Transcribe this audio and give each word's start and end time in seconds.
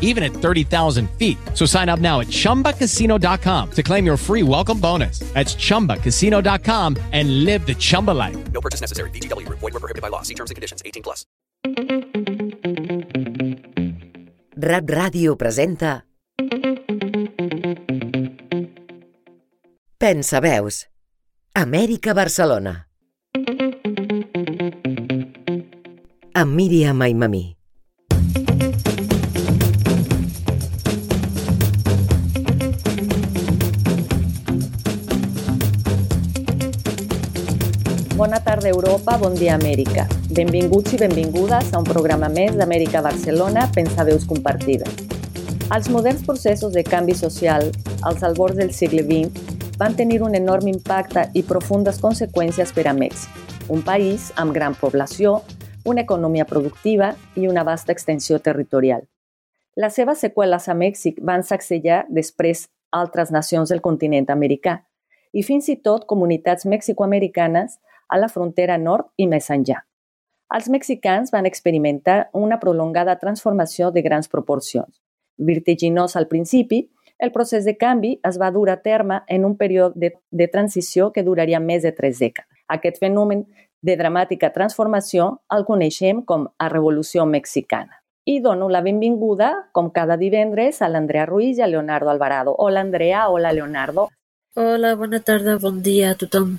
even 0.00 0.22
at 0.22 0.32
30,000 0.32 1.08
feet. 1.12 1.38
So 1.54 1.66
sign 1.66 1.88
up 1.88 2.00
now 2.00 2.20
at 2.20 2.26
ChumbaCasino.com 2.26 3.70
to 3.70 3.82
claim 3.82 4.04
your 4.04 4.18
free 4.18 4.42
welcome 4.42 4.80
bonus. 4.80 5.20
That's 5.32 5.54
ChumbaCasino.com 5.54 6.96
and 7.12 7.44
live 7.44 7.64
the 7.64 7.74
Chumba 7.74 8.10
life. 8.10 8.52
No 8.52 8.60
purchase 8.60 8.80
necessary. 8.80 9.10
VGW 9.10 9.46
Group. 9.46 9.60
Void 9.60 9.72
were 9.72 9.80
prohibited 9.80 10.02
by 10.02 10.08
law. 10.08 10.22
See 10.22 10.34
terms 10.34 10.50
and 10.50 10.56
conditions. 10.56 10.82
18 10.84 11.04
plus. 11.04 11.24
Rap 14.56 14.90
Ràdio 14.90 15.36
presenta 15.36 16.04
Pensa 19.96 20.40
veus 20.40 20.88
Amèrica 21.54 22.12
Barcelona 22.14 22.88
amb 26.34 26.54
Míriam 26.56 27.00
Aimamí 27.00 27.59
Bona 38.20 38.38
tarda, 38.44 38.68
Europa. 38.68 39.16
Bon 39.16 39.32
dia, 39.32 39.54
Amèrica. 39.54 40.02
Benvinguts 40.36 40.92
i 40.92 40.98
benvingudes 41.00 41.70
a 41.72 41.78
un 41.80 41.86
programa 41.88 42.28
més 42.28 42.52
d'Amèrica 42.52 43.00
Barcelona, 43.00 43.62
Pensaveus 43.72 44.26
Compartides. 44.28 44.92
Els 45.72 45.88
moderns 45.88 46.26
processos 46.26 46.74
de 46.76 46.82
canvi 46.84 47.16
social 47.16 47.70
als 48.04 48.20
albors 48.28 48.60
del 48.60 48.74
segle 48.76 49.06
XX 49.08 49.72
van 49.80 49.96
tenir 49.96 50.20
un 50.20 50.36
enorme 50.36 50.68
impacte 50.68 51.30
i 51.32 51.46
profundes 51.48 52.02
conseqüències 52.04 52.76
per 52.76 52.90
a 52.92 52.92
Mèxic, 52.92 53.56
un 53.72 53.80
país 53.80 54.28
amb 54.36 54.52
gran 54.52 54.76
població, 54.76 55.38
una 55.88 56.04
economia 56.04 56.44
productiva 56.44 57.14
i 57.40 57.48
una 57.48 57.64
vasta 57.64 57.96
extensió 57.96 58.44
territorial. 58.44 59.08
Les 59.80 59.96
seves 59.96 60.20
seqüeles 60.20 60.68
a 60.68 60.76
Mèxic 60.76 61.24
van 61.24 61.40
sacsejar 61.40 62.04
després 62.12 62.68
altres 62.92 63.32
nacions 63.32 63.72
del 63.72 63.80
continent 63.80 64.28
americà 64.28 64.82
i 65.32 65.40
fins 65.40 65.72
i 65.72 65.80
tot 65.80 66.04
comunitats 66.04 66.68
mexicoamericanes 66.68 67.80
a 68.10 68.18
la 68.18 68.28
frontera 68.28 68.76
nord 68.78 69.08
i 69.16 69.26
més 69.30 69.48
enllà. 69.50 69.78
Els 70.54 70.68
mexicans 70.68 71.30
van 71.30 71.46
experimentar 71.46 72.28
una 72.34 72.58
prolongada 72.58 73.16
transformació 73.18 73.92
de 73.94 74.02
grans 74.02 74.28
proporcions. 74.28 74.98
Vertiginós 75.38 76.16
al 76.16 76.26
principi, 76.26 76.88
el 77.20 77.32
procés 77.32 77.64
de 77.64 77.76
canvi 77.76 78.16
es 78.26 78.38
va 78.40 78.50
dur 78.50 78.68
a 78.70 78.80
terme 78.82 79.20
en 79.28 79.44
un 79.44 79.56
període 79.56 79.94
de, 79.94 80.12
de 80.30 80.48
transició 80.48 81.12
que 81.12 81.22
duraria 81.22 81.60
més 81.60 81.84
de 81.86 81.92
tres 81.92 82.18
dècades. 82.18 82.48
Aquest 82.66 82.98
fenomen 82.98 83.44
de 83.82 83.96
dramàtica 83.96 84.50
transformació 84.54 85.30
el 85.54 85.66
coneixem 85.68 86.24
com 86.24 86.48
a 86.58 86.68
Revolució 86.72 87.26
Mexicana. 87.26 88.00
I 88.24 88.40
dono 88.44 88.68
la 88.68 88.82
benvinguda, 88.84 89.70
com 89.72 89.90
cada 89.90 90.16
divendres, 90.20 90.82
a 90.82 90.88
l'Andrea 90.88 91.26
Ruiz 91.26 91.58
i 91.58 91.64
a 91.64 91.68
Leonardo 91.70 92.10
Alvarado. 92.10 92.54
Hola, 92.58 92.80
Andrea. 92.80 93.28
Hola, 93.28 93.52
Leonardo. 93.52 94.08
Hola, 94.56 94.94
bona 94.96 95.20
tarda, 95.20 95.58
bon 95.58 95.82
dia 95.82 96.10
a 96.10 96.18
tothom. 96.18 96.58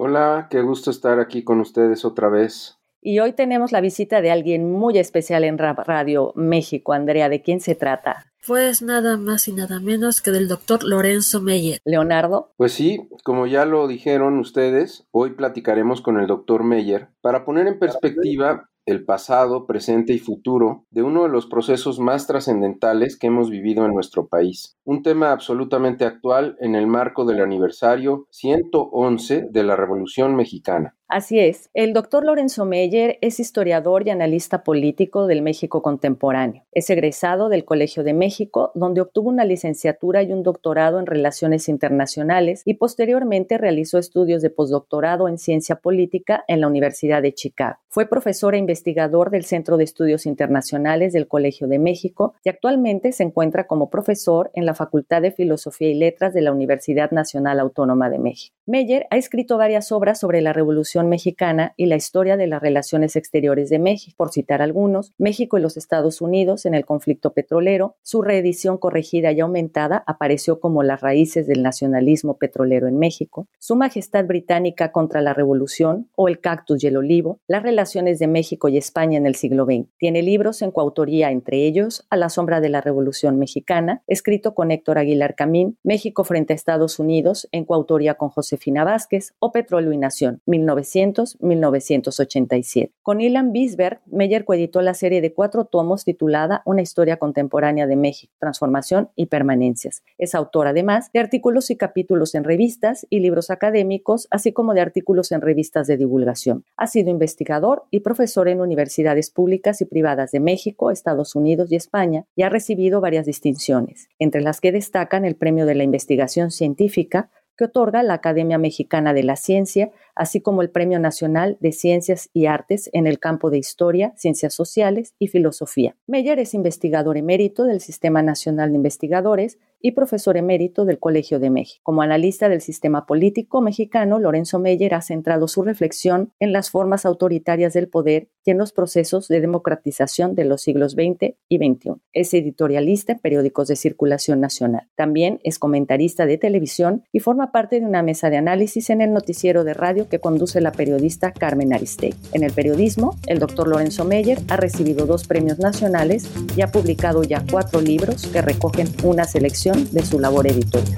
Hola, 0.00 0.46
qué 0.48 0.62
gusto 0.62 0.92
estar 0.92 1.18
aquí 1.18 1.42
con 1.42 1.58
ustedes 1.58 2.04
otra 2.04 2.28
vez. 2.28 2.78
Y 3.02 3.18
hoy 3.18 3.32
tenemos 3.32 3.72
la 3.72 3.80
visita 3.80 4.20
de 4.20 4.30
alguien 4.30 4.70
muy 4.70 4.96
especial 4.96 5.42
en 5.42 5.58
Radio 5.58 6.32
México. 6.36 6.92
Andrea, 6.92 7.28
¿de 7.28 7.42
quién 7.42 7.60
se 7.60 7.74
trata? 7.74 8.32
Pues 8.48 8.80
nada 8.80 9.18
más 9.18 9.46
y 9.46 9.52
nada 9.52 9.78
menos 9.78 10.22
que 10.22 10.30
del 10.30 10.48
doctor 10.48 10.82
Lorenzo 10.82 11.42
Meyer. 11.42 11.80
Leonardo. 11.84 12.54
Pues 12.56 12.72
sí, 12.72 13.06
como 13.22 13.46
ya 13.46 13.66
lo 13.66 13.86
dijeron 13.86 14.38
ustedes, 14.38 15.06
hoy 15.10 15.34
platicaremos 15.34 16.00
con 16.00 16.18
el 16.18 16.26
doctor 16.26 16.64
Meyer 16.64 17.10
para 17.20 17.44
poner 17.44 17.66
en 17.66 17.78
perspectiva 17.78 18.70
el 18.86 19.04
pasado, 19.04 19.66
presente 19.66 20.14
y 20.14 20.18
futuro 20.18 20.86
de 20.90 21.02
uno 21.02 21.24
de 21.24 21.28
los 21.28 21.44
procesos 21.44 22.00
más 22.00 22.26
trascendentales 22.26 23.18
que 23.18 23.26
hemos 23.26 23.50
vivido 23.50 23.84
en 23.84 23.92
nuestro 23.92 24.28
país. 24.28 24.78
Un 24.82 25.02
tema 25.02 25.30
absolutamente 25.30 26.06
actual 26.06 26.56
en 26.58 26.74
el 26.74 26.86
marco 26.86 27.26
del 27.26 27.42
aniversario 27.42 28.26
111 28.30 29.48
de 29.50 29.62
la 29.62 29.76
Revolución 29.76 30.34
Mexicana. 30.36 30.94
Así 31.08 31.38
es. 31.38 31.70
El 31.72 31.94
doctor 31.94 32.24
Lorenzo 32.24 32.66
Meyer 32.66 33.18
es 33.22 33.40
historiador 33.40 34.06
y 34.06 34.10
analista 34.10 34.62
político 34.62 35.26
del 35.26 35.40
México 35.40 35.80
contemporáneo. 35.80 36.64
Es 36.72 36.90
egresado 36.90 37.48
del 37.48 37.64
Colegio 37.64 38.04
de 38.04 38.12
México, 38.12 38.37
donde 38.74 39.00
obtuvo 39.00 39.28
una 39.28 39.44
licenciatura 39.44 40.22
y 40.22 40.32
un 40.32 40.42
doctorado 40.42 40.98
en 40.98 41.06
Relaciones 41.06 41.68
Internacionales 41.68 42.62
y 42.64 42.74
posteriormente 42.74 43.58
realizó 43.58 43.98
estudios 43.98 44.42
de 44.42 44.50
postdoctorado 44.50 45.28
en 45.28 45.38
Ciencia 45.38 45.76
Política 45.76 46.44
en 46.48 46.60
la 46.60 46.68
Universidad 46.68 47.22
de 47.22 47.34
Chicago. 47.34 47.78
Fue 47.88 48.06
profesor 48.06 48.54
e 48.54 48.58
investigador 48.58 49.30
del 49.30 49.44
Centro 49.44 49.76
de 49.76 49.84
Estudios 49.84 50.26
Internacionales 50.26 51.12
del 51.12 51.26
Colegio 51.26 51.66
de 51.68 51.78
México 51.78 52.34
y 52.44 52.48
actualmente 52.48 53.12
se 53.12 53.24
encuentra 53.24 53.66
como 53.66 53.90
profesor 53.90 54.50
en 54.54 54.66
la 54.66 54.74
Facultad 54.74 55.22
de 55.22 55.32
Filosofía 55.32 55.88
y 55.88 55.94
Letras 55.94 56.34
de 56.34 56.42
la 56.42 56.52
Universidad 56.52 57.10
Nacional 57.10 57.60
Autónoma 57.60 58.10
de 58.10 58.18
México. 58.18 58.54
Meyer 58.66 59.06
ha 59.10 59.16
escrito 59.16 59.56
varias 59.56 59.92
obras 59.92 60.20
sobre 60.20 60.42
la 60.42 60.52
Revolución 60.52 61.08
Mexicana 61.08 61.72
y 61.76 61.86
la 61.86 61.96
historia 61.96 62.36
de 62.36 62.46
las 62.46 62.60
relaciones 62.60 63.16
exteriores 63.16 63.70
de 63.70 63.78
México, 63.78 64.14
por 64.16 64.30
citar 64.30 64.60
algunos, 64.60 65.12
México 65.16 65.56
y 65.56 65.62
los 65.62 65.76
Estados 65.76 66.20
Unidos 66.20 66.66
en 66.66 66.74
el 66.74 66.84
conflicto 66.84 67.32
petrolero, 67.32 67.96
su 68.02 68.17
reedición 68.22 68.78
corregida 68.78 69.32
y 69.32 69.40
aumentada 69.40 70.02
apareció 70.06 70.60
como 70.60 70.82
las 70.82 71.00
raíces 71.00 71.46
del 71.46 71.62
nacionalismo 71.62 72.38
petrolero 72.38 72.88
en 72.88 72.98
México, 72.98 73.48
Su 73.58 73.76
Majestad 73.76 74.26
Británica 74.26 74.92
contra 74.92 75.20
la 75.20 75.34
Revolución 75.34 76.08
o 76.14 76.28
El 76.28 76.40
cactus 76.40 76.82
y 76.82 76.86
el 76.86 76.96
olivo, 76.96 77.40
las 77.46 77.62
relaciones 77.62 78.18
de 78.18 78.26
México 78.26 78.68
y 78.68 78.76
España 78.76 79.18
en 79.18 79.26
el 79.26 79.34
siglo 79.34 79.64
XX. 79.64 79.86
Tiene 79.98 80.22
libros 80.22 80.62
en 80.62 80.70
coautoría, 80.70 81.30
entre 81.30 81.66
ellos 81.66 82.06
A 82.10 82.16
la 82.16 82.28
sombra 82.28 82.60
de 82.60 82.68
la 82.68 82.80
Revolución 82.80 83.38
Mexicana, 83.38 84.02
escrito 84.06 84.54
con 84.54 84.70
Héctor 84.70 84.98
Aguilar 84.98 85.34
Camín, 85.34 85.78
México 85.82 86.24
frente 86.24 86.52
a 86.52 86.56
Estados 86.56 86.98
Unidos, 86.98 87.48
en 87.52 87.64
coautoría 87.64 88.14
con 88.14 88.30
Josefina 88.30 88.84
Vázquez, 88.84 89.34
o 89.38 89.52
Petróleo 89.52 89.92
y 89.92 89.98
Nación, 89.98 90.40
1900-1987. 90.46 92.92
Con 93.02 93.20
Ilan 93.20 93.52
Bisberg, 93.52 94.00
Meyer 94.06 94.44
coeditó 94.44 94.82
la 94.82 94.94
serie 94.94 95.20
de 95.20 95.32
cuatro 95.32 95.64
tomos 95.64 96.04
titulada 96.04 96.62
Una 96.64 96.82
historia 96.82 97.18
contemporánea 97.18 97.86
de 97.86 97.96
México, 97.96 98.07
transformación 98.38 99.10
y 99.16 99.26
permanencias. 99.26 100.02
Es 100.18 100.34
autor 100.34 100.66
además 100.66 101.10
de 101.12 101.20
artículos 101.20 101.70
y 101.70 101.76
capítulos 101.76 102.34
en 102.34 102.44
revistas 102.44 103.06
y 103.10 103.20
libros 103.20 103.50
académicos, 103.50 104.28
así 104.30 104.52
como 104.52 104.74
de 104.74 104.80
artículos 104.80 105.32
en 105.32 105.40
revistas 105.40 105.86
de 105.86 105.96
divulgación. 105.96 106.64
Ha 106.76 106.86
sido 106.86 107.10
investigador 107.10 107.84
y 107.90 108.00
profesor 108.00 108.48
en 108.48 108.60
universidades 108.60 109.30
públicas 109.30 109.80
y 109.80 109.84
privadas 109.84 110.30
de 110.32 110.40
México, 110.40 110.90
Estados 110.90 111.34
Unidos 111.34 111.70
y 111.72 111.76
España 111.76 112.24
y 112.34 112.42
ha 112.42 112.48
recibido 112.48 113.00
varias 113.00 113.26
distinciones, 113.26 114.08
entre 114.18 114.40
las 114.40 114.60
que 114.60 114.72
destacan 114.72 115.24
el 115.24 115.36
Premio 115.36 115.66
de 115.66 115.74
la 115.74 115.84
Investigación 115.84 116.50
Científica, 116.50 117.30
que 117.58 117.64
otorga 117.64 118.02
la 118.04 118.14
Academia 118.14 118.56
Mexicana 118.56 119.12
de 119.12 119.24
la 119.24 119.34
Ciencia, 119.36 119.90
así 120.14 120.40
como 120.40 120.62
el 120.62 120.70
Premio 120.70 121.00
Nacional 121.00 121.58
de 121.60 121.72
Ciencias 121.72 122.30
y 122.32 122.46
Artes 122.46 122.88
en 122.92 123.06
el 123.08 123.18
campo 123.18 123.50
de 123.50 123.58
Historia, 123.58 124.14
Ciencias 124.16 124.54
Sociales 124.54 125.14
y 125.18 125.26
Filosofía. 125.26 125.96
Meyer 126.06 126.38
es 126.38 126.54
investigador 126.54 127.16
emérito 127.16 127.64
del 127.64 127.80
Sistema 127.80 128.22
Nacional 128.22 128.70
de 128.70 128.76
Investigadores 128.76 129.58
y 129.80 129.92
profesor 129.92 130.36
emérito 130.36 130.84
del 130.84 130.98
Colegio 130.98 131.38
de 131.38 131.50
México. 131.50 131.80
Como 131.82 132.02
analista 132.02 132.48
del 132.48 132.60
sistema 132.60 133.06
político 133.06 133.60
mexicano, 133.60 134.18
Lorenzo 134.18 134.58
Meyer 134.58 134.94
ha 134.94 135.02
centrado 135.02 135.48
su 135.48 135.62
reflexión 135.62 136.32
en 136.40 136.52
las 136.52 136.70
formas 136.70 137.06
autoritarias 137.06 137.72
del 137.74 137.88
poder 137.88 138.28
en 138.50 138.58
los 138.58 138.72
procesos 138.72 139.28
de 139.28 139.40
democratización 139.40 140.34
de 140.34 140.44
los 140.44 140.62
siglos 140.62 140.92
XX 140.92 141.34
y 141.48 141.58
XXI. 141.58 141.92
Es 142.12 142.34
editorialista 142.34 143.12
en 143.12 143.18
periódicos 143.18 143.68
de 143.68 143.76
circulación 143.76 144.40
nacional. 144.40 144.88
También 144.96 145.40
es 145.44 145.58
comentarista 145.58 146.26
de 146.26 146.38
televisión 146.38 147.04
y 147.12 147.20
forma 147.20 147.52
parte 147.52 147.80
de 147.80 147.86
una 147.86 148.02
mesa 148.02 148.30
de 148.30 148.36
análisis 148.36 148.90
en 148.90 149.00
el 149.00 149.12
noticiero 149.12 149.64
de 149.64 149.74
radio 149.74 150.08
que 150.08 150.20
conduce 150.20 150.60
la 150.60 150.72
periodista 150.72 151.32
Carmen 151.32 151.72
Aristegui. 151.72 152.16
En 152.32 152.42
el 152.42 152.52
periodismo, 152.52 153.16
el 153.26 153.38
doctor 153.38 153.68
Lorenzo 153.68 154.04
Meyer 154.04 154.38
ha 154.48 154.56
recibido 154.56 155.06
dos 155.06 155.26
premios 155.26 155.58
nacionales 155.58 156.28
y 156.56 156.62
ha 156.62 156.72
publicado 156.72 157.22
ya 157.22 157.44
cuatro 157.50 157.80
libros 157.80 158.26
que 158.26 158.42
recogen 158.42 158.88
una 159.04 159.24
selección 159.24 159.88
de 159.92 160.04
su 160.04 160.18
labor 160.18 160.46
editorial. 160.46 160.96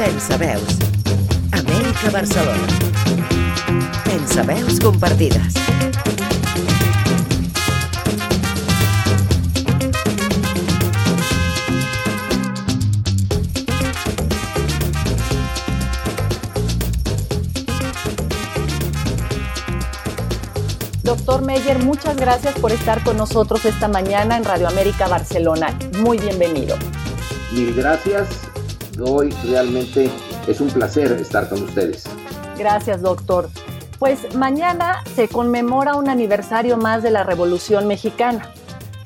Pensa 0.00 0.38
veus. 0.38 0.78
Amèrica 1.52 2.10
Barcelona. 2.10 2.66
Pensa 4.02 4.42
veus 4.44 4.80
compartides. 4.80 5.52
Doctor 21.02 21.42
Meyer, 21.42 21.78
muchas 21.84 22.16
gracias 22.16 22.54
por 22.58 22.72
estar 22.72 23.04
con 23.04 23.18
nosotros 23.18 23.66
esta 23.66 23.86
mañana 23.86 24.38
en 24.38 24.44
Radio 24.44 24.66
América 24.66 25.08
Barcelona. 25.08 25.78
Muy 25.98 26.16
bienvenido. 26.16 26.78
Mil 27.52 27.74
gracias. 27.74 28.50
Hoy 28.98 29.30
realmente 29.48 30.10
es 30.48 30.60
un 30.60 30.68
placer 30.68 31.12
estar 31.12 31.48
con 31.48 31.62
ustedes. 31.62 32.04
Gracias, 32.58 33.00
doctor. 33.02 33.48
Pues 33.98 34.34
mañana 34.34 35.04
se 35.14 35.28
conmemora 35.28 35.94
un 35.94 36.08
aniversario 36.08 36.76
más 36.76 37.02
de 37.02 37.10
la 37.10 37.22
Revolución 37.22 37.86
Mexicana. 37.86 38.50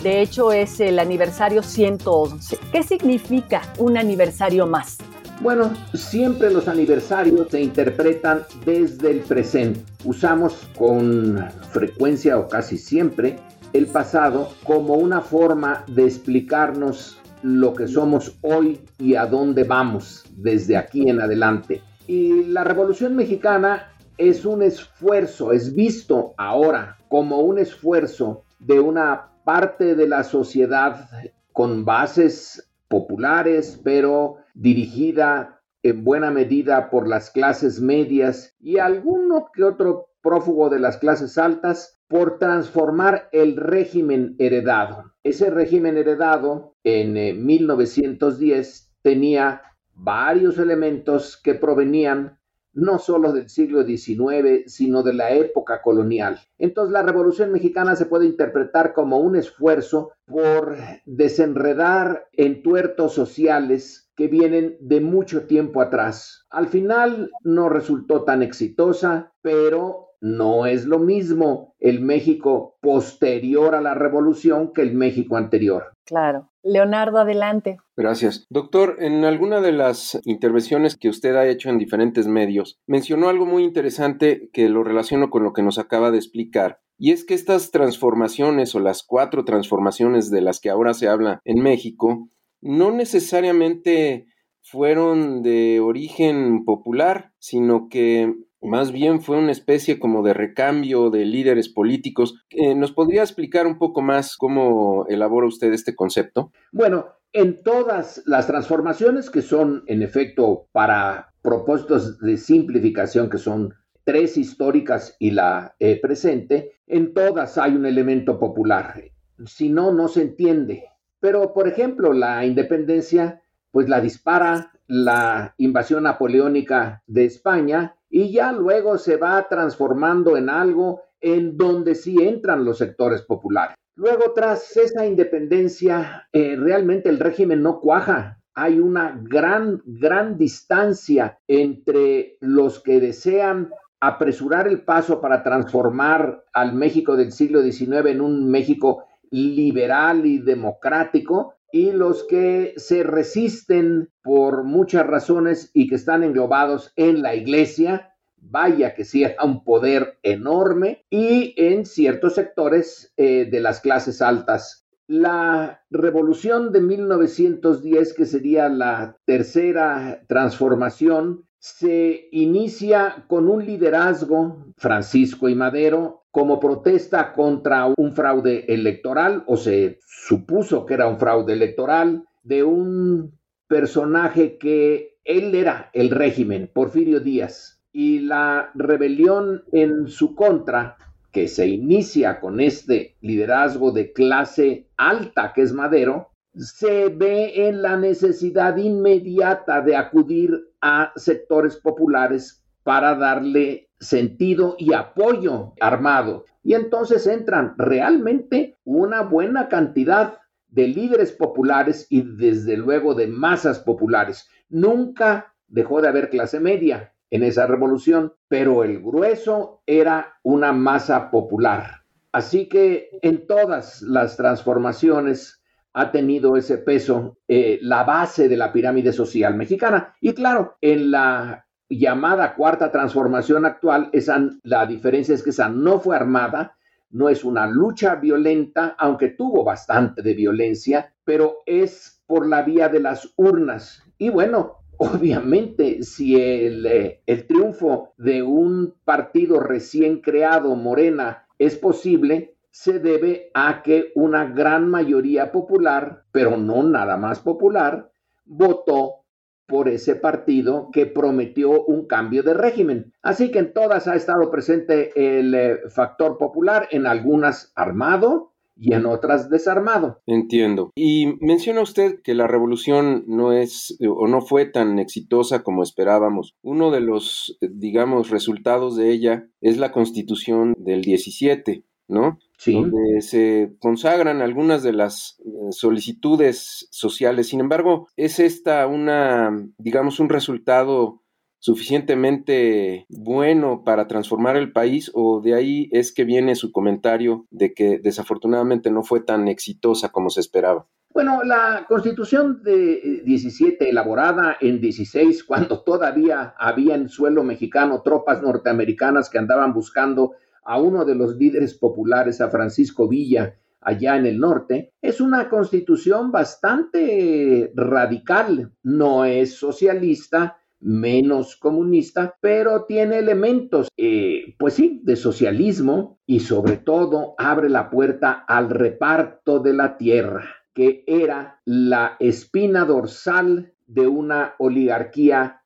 De 0.03 0.21
hecho, 0.21 0.53
es 0.53 0.81
el 0.81 0.99
aniversario 0.99 1.63
111. 1.63 2.59
¿Qué 2.73 2.83
significa 2.83 3.63
un 3.79 3.97
aniversario 3.97 4.67
más? 4.67 4.99
Bueno, 5.41 5.73
siempre 5.95 6.51
los 6.51 6.69
aniversarios 6.69 7.49
se 7.51 7.61
interpretan 7.61 8.45
desde 8.65 9.11
el 9.11 9.21
presente. 9.21 9.81
Usamos 10.05 10.55
con 10.79 11.45
frecuencia 11.73 12.39
o 12.39 12.49
casi 12.49 12.79
siempre 12.79 13.39
el 13.73 13.87
pasado 13.87 14.51
como 14.63 14.95
una 14.95 15.21
forma 15.21 15.85
de 15.89 16.05
explicarnos 16.05 17.19
lo 17.45 17.75
que 17.75 17.87
somos 17.87 18.39
hoy 18.41 18.81
y 18.97 19.17
a 19.17 19.27
dónde 19.27 19.65
vamos 19.65 20.25
desde 20.35 20.79
aquí 20.79 21.11
en 21.11 21.21
adelante. 21.21 21.83
Y 22.07 22.45
la 22.45 22.65
Revolución 22.65 23.15
Mexicana 23.15 23.93
es 24.17 24.47
un 24.47 24.63
esfuerzo, 24.63 25.53
es 25.53 25.75
visto 25.75 26.33
ahora 26.39 26.97
como 27.11 27.41
un 27.41 27.59
esfuerzo 27.59 28.45
de 28.59 28.81
una 28.81 29.29
parte 29.45 29.95
de 29.95 30.09
la 30.09 30.25
sociedad 30.25 31.11
con 31.53 31.85
bases 31.85 32.73
populares, 32.89 33.79
pero 33.85 34.37
dirigida 34.55 35.61
en 35.83 36.03
buena 36.03 36.31
medida 36.31 36.89
por 36.89 37.07
las 37.07 37.31
clases 37.31 37.79
medias 37.79 38.55
y 38.59 38.79
alguno 38.79 39.51
que 39.53 39.65
otro 39.65 40.09
prófugo 40.23 40.71
de 40.71 40.79
las 40.79 40.97
clases 40.97 41.37
altas 41.37 42.01
por 42.09 42.39
transformar 42.39 43.29
el 43.33 43.57
régimen 43.57 44.35
heredado. 44.39 45.14
Ese 45.25 45.49
régimen 45.49 45.97
heredado 45.97 46.77
en 46.85 47.47
1910 47.47 48.83
eh, 48.83 48.95
tenía 49.01 49.63
varios 49.95 50.59
elementos 50.59 51.41
que 51.43 51.55
provenían 51.55 52.39
no 52.75 52.99
solo 52.99 53.33
del 53.33 53.49
siglo 53.49 53.85
XIX, 53.85 54.65
sino 54.67 55.03
de 55.03 55.15
la 55.15 55.31
época 55.31 55.81
colonial. 55.81 56.41
Entonces 56.59 56.93
la 56.93 57.03
Revolución 57.03 57.53
Mexicana 57.53 57.97
se 57.97 58.07
puede 58.07 58.27
interpretar 58.27 58.93
como 58.93 59.19
un 59.19 59.37
esfuerzo 59.37 60.13
por 60.27 60.77
desenredar 61.07 62.29
entuertos 62.33 63.15
sociales 63.15 64.11
que 64.17 64.29
vienen 64.29 64.77
de 64.81 65.01
mucho 65.01 65.47
tiempo 65.47 65.81
atrás. 65.81 66.47
Al 66.51 66.69
final 66.69 67.31
no 67.43 67.69
resultó 67.69 68.25
tan 68.25 68.43
exitosa, 68.43 69.33
pero 69.41 70.04
no 70.25 70.65
es 70.65 70.87
lo 70.87 70.99
mismo 70.99 71.75
el 71.81 72.01
México 72.01 72.79
posterior 72.81 73.75
a 73.75 73.83
la 73.83 73.93
revolución 73.93 74.73
que 74.73 74.81
el 74.81 74.95
México 74.95 75.37
anterior. 75.37 75.93
Claro. 76.07 76.49
Leonardo, 76.63 77.19
adelante. 77.19 77.77
Gracias. 77.95 78.47
Doctor, 78.49 78.97
en 79.01 79.27
alguna 79.27 79.61
de 79.61 79.73
las 79.73 80.19
intervenciones 80.25 80.97
que 80.97 81.11
usted 81.11 81.37
ha 81.37 81.47
hecho 81.47 81.69
en 81.69 81.77
diferentes 81.77 82.27
medios, 82.27 82.81
mencionó 82.87 83.29
algo 83.29 83.45
muy 83.45 83.65
interesante 83.65 84.49
que 84.55 84.71
lo 84.71 84.83
relaciono 84.83 85.29
con 85.29 85.45
lo 85.45 85.53
que 85.53 85.63
nos 85.63 85.79
acaba 85.79 86.11
de 86.11 86.17
explicar, 86.17 86.81
y 86.97 87.13
es 87.13 87.27
que 87.27 87.35
estas 87.35 87.71
transformaciones 87.71 88.75
o 88.75 88.81
las 88.81 89.03
cuatro 89.03 89.45
transformaciones 89.45 90.31
de 90.31 90.41
las 90.41 90.59
que 90.59 90.71
ahora 90.71 90.95
se 90.95 91.07
habla 91.07 91.43
en 91.45 91.63
México, 91.63 92.31
no 92.63 92.93
necesariamente 92.93 94.25
fueron 94.63 95.43
de 95.43 95.81
origen 95.81 96.65
popular, 96.65 97.33
sino 97.39 97.89
que 97.91 98.33
más 98.65 98.93
bien 98.93 99.21
fue 99.21 99.39
una 99.39 99.53
especie 99.53 99.99
como 99.99 100.23
de 100.23 100.35
recambio 100.35 101.11
de 101.11 101.25
líderes 101.25 101.69
políticos. 101.69 102.45
Eh, 102.51 102.75
¿Nos 102.75 102.93
podría 102.93 103.23
explicar 103.23 103.67
un 103.67 103.79
poco 103.79 104.03
más 104.03 104.37
cómo 104.37 105.07
elabora 105.09 105.47
usted 105.47 105.73
este 105.73 105.95
concepto? 105.95 106.51
Bueno, 106.73 107.07
en 107.33 107.63
todas 107.63 108.23
las 108.27 108.47
transformaciones 108.47 109.29
que 109.29 109.43
son, 109.43 109.83
en 109.87 110.03
efecto, 110.03 110.69
para 110.73 111.35
propósitos 111.43 112.19
de 112.21 112.37
simplificación, 112.37 113.29
que 113.29 113.39
son 113.39 113.75
tres 114.05 114.37
históricas 114.37 115.17
y 115.19 115.33
la 115.33 115.75
eh, 115.79 116.01
presente, 116.01 116.73
en 116.87 117.13
todas 117.13 117.59
hay 117.59 117.75
un 117.75 117.87
elemento 117.87 118.39
popular. 118.39 119.03
Si 119.47 119.69
no, 119.69 119.93
no 119.93 120.09
se 120.09 120.23
entiende. 120.23 120.85
Pero, 121.21 121.55
por 121.55 121.67
ejemplo, 121.69 122.13
la 122.13 122.45
independencia, 122.45 123.43
pues 123.75 123.89
la 123.89 124.01
dispara 124.01 124.71
la 124.87 125.53
invasión 125.59 126.05
napoleónica 126.05 127.03
de 127.09 127.25
España 127.25 127.97
y 128.09 128.31
ya 128.31 128.53
luego 128.53 128.99
se 128.99 129.17
va 129.17 129.49
transformando 129.49 130.37
en 130.37 130.49
algo 130.49 131.03
en 131.21 131.57
donde 131.57 131.97
sí 131.97 132.23
entran 132.23 132.65
los 132.65 132.79
sectores 132.79 133.23
populares. 133.23 133.75
Luego, 133.97 134.33
tras 134.33 134.77
esa 134.77 135.05
independencia, 135.05 136.29
eh, 136.33 136.55
realmente 136.57 137.09
el 137.09 137.19
régimen 137.19 137.63
no 137.63 137.81
cuaja. 137.81 138.39
Hay 138.55 138.79
una 138.79 139.21
gran, 139.21 139.83
gran 139.85 140.39
distancia 140.39 141.41
entre 141.49 142.37
los 142.39 142.81
que 142.81 143.01
desean 143.01 143.71
apresurar 143.99 144.69
el 144.69 144.83
paso 144.83 145.21
para 145.21 145.43
transformar 145.43 146.45
al 146.53 146.75
México 146.75 147.17
del 147.17 147.33
siglo 147.33 147.61
XIX 147.61 148.07
en 148.07 148.21
un 148.21 148.49
México 148.49 149.07
liberal 149.33 150.27
y 150.27 150.39
democrático 150.39 151.54
y 151.75 151.91
los 151.91 152.23
que 152.23 152.75
se 152.77 153.03
resisten 153.03 154.09
por 154.23 154.63
muchas 154.63 155.05
razones 155.09 155.73
y 155.75 155.89
que 155.89 155.97
están 155.97 156.23
englobados 156.23 156.93
en 156.95 157.21
la 157.21 157.35
iglesia, 157.35 158.15
vaya 158.37 158.95
que 158.95 159.05
sí 159.05 159.27
un 159.43 159.65
poder 159.65 160.21
enorme, 160.23 161.05
y 161.11 161.53
en 161.57 161.85
ciertos 161.85 162.37
sectores 162.37 163.13
eh, 163.17 163.49
de 163.51 163.59
las 163.59 163.81
clases 163.81 164.23
altas. 164.23 164.87
La 165.09 165.83
revolución 165.91 166.71
de 166.71 166.81
1910, 166.81 168.15
que 168.15 168.27
sería 168.27 168.69
la 168.69 169.19
tercera 169.25 170.23
transformación, 170.29 171.45
se 171.65 172.29
inicia 172.31 173.25
con 173.27 173.49
un 173.49 173.65
liderazgo, 173.65 174.67
Francisco 174.77 175.49
y 175.49 175.55
Madero, 175.55 176.27
como 176.31 176.61
protesta 176.61 177.33
contra 177.33 177.87
un 177.97 178.13
fraude 178.13 178.67
electoral, 178.69 179.45
o 179.47 179.57
se 179.57 179.99
supuso 180.07 180.85
que 180.85 180.93
era 180.93 181.09
un 181.09 181.19
fraude 181.19 181.55
electoral, 181.55 182.29
de 182.43 182.65
un 182.65 183.39
personaje 183.67 184.59
que 184.59 185.17
él 185.25 185.55
era 185.55 185.89
el 185.95 186.11
régimen, 186.11 186.71
Porfirio 186.71 187.21
Díaz, 187.21 187.81
y 187.93 188.19
la 188.19 188.71
rebelión 188.75 189.65
en 189.73 190.09
su 190.09 190.35
contra, 190.35 190.99
que 191.33 191.49
se 191.49 191.67
inicia 191.67 192.41
con 192.41 192.61
este 192.61 193.17
liderazgo 193.23 193.91
de 193.91 194.13
clase 194.13 194.91
alta 194.99 195.55
que 195.55 195.63
es 195.63 195.73
Madero, 195.73 196.34
se 196.57 197.09
ve 197.09 197.69
en 197.69 197.83
la 197.83 197.97
necesidad 197.97 198.77
inmediata 198.77 199.81
de 199.81 199.97
acudir 199.97 200.71
a 200.81 201.13
sectores 201.17 201.77
populares 201.77 202.65
para 202.83 203.15
darle 203.15 203.89
sentido 203.99 204.77
y 204.79 204.93
apoyo 204.93 205.73
armado. 205.81 206.45
Y 206.63 206.75
entonces 206.75 207.27
entran 207.27 207.75
realmente 207.79 208.77
una 208.85 209.23
buena 209.23 209.69
cantidad 209.69 210.39
de 210.69 210.89
líderes 210.89 211.33
populares 211.33 212.07
y 212.11 212.23
desde 212.23 212.77
luego 212.77 213.15
de 213.15 213.27
masas 213.27 213.79
populares. 213.81 214.49
Nunca 214.69 215.55
dejó 215.69 216.01
de 216.03 216.09
haber 216.09 216.31
clase 216.31 216.61
media 216.61 217.13
en 217.31 217.43
esa 217.43 217.67
revolución, 217.67 218.33
pero 218.49 218.85
el 218.85 219.01
grueso 219.01 219.83
era 219.87 220.35
una 220.43 220.73
masa 220.73 221.31
popular. 221.31 222.03
Así 222.33 222.69
que 222.69 223.11
en 223.23 223.47
todas 223.47 224.03
las 224.03 224.37
transformaciones 224.37 225.64
ha 225.95 226.11
tenido 226.11 226.57
ese 226.57 226.79
peso 226.79 227.39
eh, 227.49 227.79
la 227.81 228.03
base 228.03 228.49
de 228.49 228.57
la 228.57 228.73
pirámide 228.73 229.13
social 229.13 229.55
mexicana. 229.55 230.15
Y 230.21 230.35
claro, 230.35 230.77
en 230.81 231.13
la 231.13 231.67
llamada 231.89 232.55
cuarta 232.55 232.91
transformación 232.91 233.65
actual, 233.65 234.11
esa, 234.13 234.51
la 234.65 234.87
diferencia 234.87 235.35
es 235.35 235.43
que 235.43 235.51
esa 235.51 235.69
no 235.69 236.01
fue 236.01 236.17
armada, 236.17 236.77
no 237.11 237.29
es 237.29 237.45
una 237.45 237.69
lucha 237.69 238.17
violenta, 238.17 238.97
aunque 238.99 239.29
tuvo 239.29 239.63
bastante 239.63 240.21
de 240.21 240.35
violencia, 240.35 241.15
pero 241.25 241.59
es 241.65 242.21
por 242.27 242.49
la 242.49 242.63
vía 242.63 242.89
de 242.89 242.99
las 242.99 243.33
urnas. 243.37 244.03
Y 244.19 244.31
bueno, 244.31 244.79
obviamente 244.99 246.03
si 246.03 246.41
el, 246.41 246.87
eh, 246.87 247.23
el 247.25 247.47
triunfo 247.47 248.15
de 248.17 248.43
un 248.43 248.95
partido 249.05 249.61
recién 249.61 250.21
creado, 250.21 250.75
Morena, 250.75 251.47
es 251.59 251.77
posible, 251.77 252.54
se 252.75 252.99
debe 252.99 253.53
a 253.55 253.85
que 253.85 254.11
una 254.17 254.47
gran 254.47 254.91
mayoría 254.91 255.53
popular, 255.53 256.25
pero 256.33 256.57
no 256.57 256.83
nada 256.83 257.17
más 257.17 257.39
popular, 257.39 258.11
votó 258.47 259.21
por 259.69 259.89
ese 259.89 260.17
partido 260.17 260.91
que 260.93 261.07
prometió 261.07 261.85
un 261.85 262.09
cambio 262.09 262.43
de 262.43 262.53
régimen. 262.53 263.13
Así 263.23 263.53
que 263.53 263.61
en 263.61 263.73
todas 263.73 264.09
ha 264.09 264.17
estado 264.17 264.51
presente 264.51 265.13
el 265.15 265.55
eh, 265.55 265.79
factor 265.89 266.37
popular, 266.37 266.89
en 266.91 267.07
algunas 267.07 267.73
armado 267.77 268.51
y 268.77 268.93
en 268.93 269.07
otras 269.07 269.49
desarmado. 269.49 270.21
Entiendo. 270.27 270.91
Y 270.97 271.37
menciona 271.41 271.81
usted 271.81 272.23
que 272.25 272.35
la 272.35 272.49
revolución 272.49 273.23
no 273.29 273.53
es 273.53 273.97
eh, 274.01 274.09
o 274.09 274.27
no 274.27 274.41
fue 274.41 274.67
tan 274.67 274.99
exitosa 274.99 275.63
como 275.63 275.85
esperábamos. 275.85 276.57
Uno 276.61 276.91
de 276.91 277.03
los, 277.03 277.57
eh, 277.61 277.69
digamos, 277.71 278.31
resultados 278.31 278.97
de 278.97 279.13
ella 279.13 279.47
es 279.61 279.79
la 279.79 279.93
constitución 279.93 280.75
del 280.77 281.03
17. 281.03 281.85
¿no? 282.09 282.39
Sí. 282.57 282.75
Donde 282.75 283.21
se 283.21 283.77
consagran 283.81 284.43
algunas 284.43 284.83
de 284.83 284.93
las 284.93 285.41
eh, 285.45 285.73
solicitudes 285.73 286.89
sociales. 286.91 287.49
Sin 287.49 287.61
embargo, 287.61 288.09
¿es 288.17 288.39
esta 288.39 288.87
una, 288.87 289.51
digamos, 289.79 290.21
un 290.21 290.29
resultado 290.29 291.25
suficientemente 291.65 293.07
bueno 293.09 293.85
para 293.85 294.07
transformar 294.07 294.57
el 294.59 294.71
país 294.71 295.11
o 295.15 295.41
de 295.41 295.55
ahí 295.55 295.89
es 295.93 296.13
que 296.13 296.25
viene 296.25 296.57
su 296.57 296.73
comentario 296.73 297.47
de 297.51 297.73
que 297.73 297.99
desafortunadamente 298.03 298.91
no 298.91 299.03
fue 299.03 299.21
tan 299.21 299.49
exitosa 299.49 300.11
como 300.11 300.29
se 300.29 300.41
esperaba? 300.41 300.87
Bueno, 301.15 301.45
la 301.45 301.87
constitución 301.89 302.61
de 302.65 303.23
17, 303.25 303.89
elaborada 303.89 304.59
en 304.61 304.81
16, 304.81 305.45
cuando 305.49 305.83
todavía 305.83 306.55
había 306.59 306.97
en 306.97 307.09
suelo 307.09 307.43
mexicano 307.45 308.03
tropas 308.03 308.43
norteamericanas 308.43 309.31
que 309.31 309.39
andaban 309.39 309.73
buscando 309.73 310.33
a 310.65 310.81
uno 310.81 311.05
de 311.05 311.15
los 311.15 311.37
líderes 311.37 311.75
populares, 311.75 312.41
a 312.41 312.51
Francisco 312.51 313.09
Villa, 313.09 313.57
allá 313.81 314.17
en 314.17 314.27
el 314.27 314.39
norte, 314.39 314.93
es 315.03 315.21
una 315.21 315.49
constitución 315.49 316.33
bastante 316.33 317.71
radical, 317.75 318.73
no 318.83 319.25
es 319.25 319.55
socialista, 319.55 320.57
menos 320.81 321.57
comunista, 321.57 322.37
pero 322.41 322.85
tiene 322.85 323.19
elementos, 323.19 323.89
eh, 323.97 324.55
pues 324.59 324.75
sí, 324.75 325.01
de 325.03 325.17
socialismo 325.17 326.19
y 326.27 326.41
sobre 326.41 326.77
todo 326.77 327.35
abre 327.39 327.71
la 327.71 327.91
puerta 327.91 328.45
al 328.47 328.69
reparto 328.69 329.61
de 329.61 329.73
la 329.73 329.97
tierra, 329.97 330.45
que 330.75 331.05
era 331.07 331.61
la 331.65 332.17
espina 332.21 332.85
dorsal 332.85 333.73
de 333.87 334.07
una 334.07 334.55
oligarquía 334.59 335.63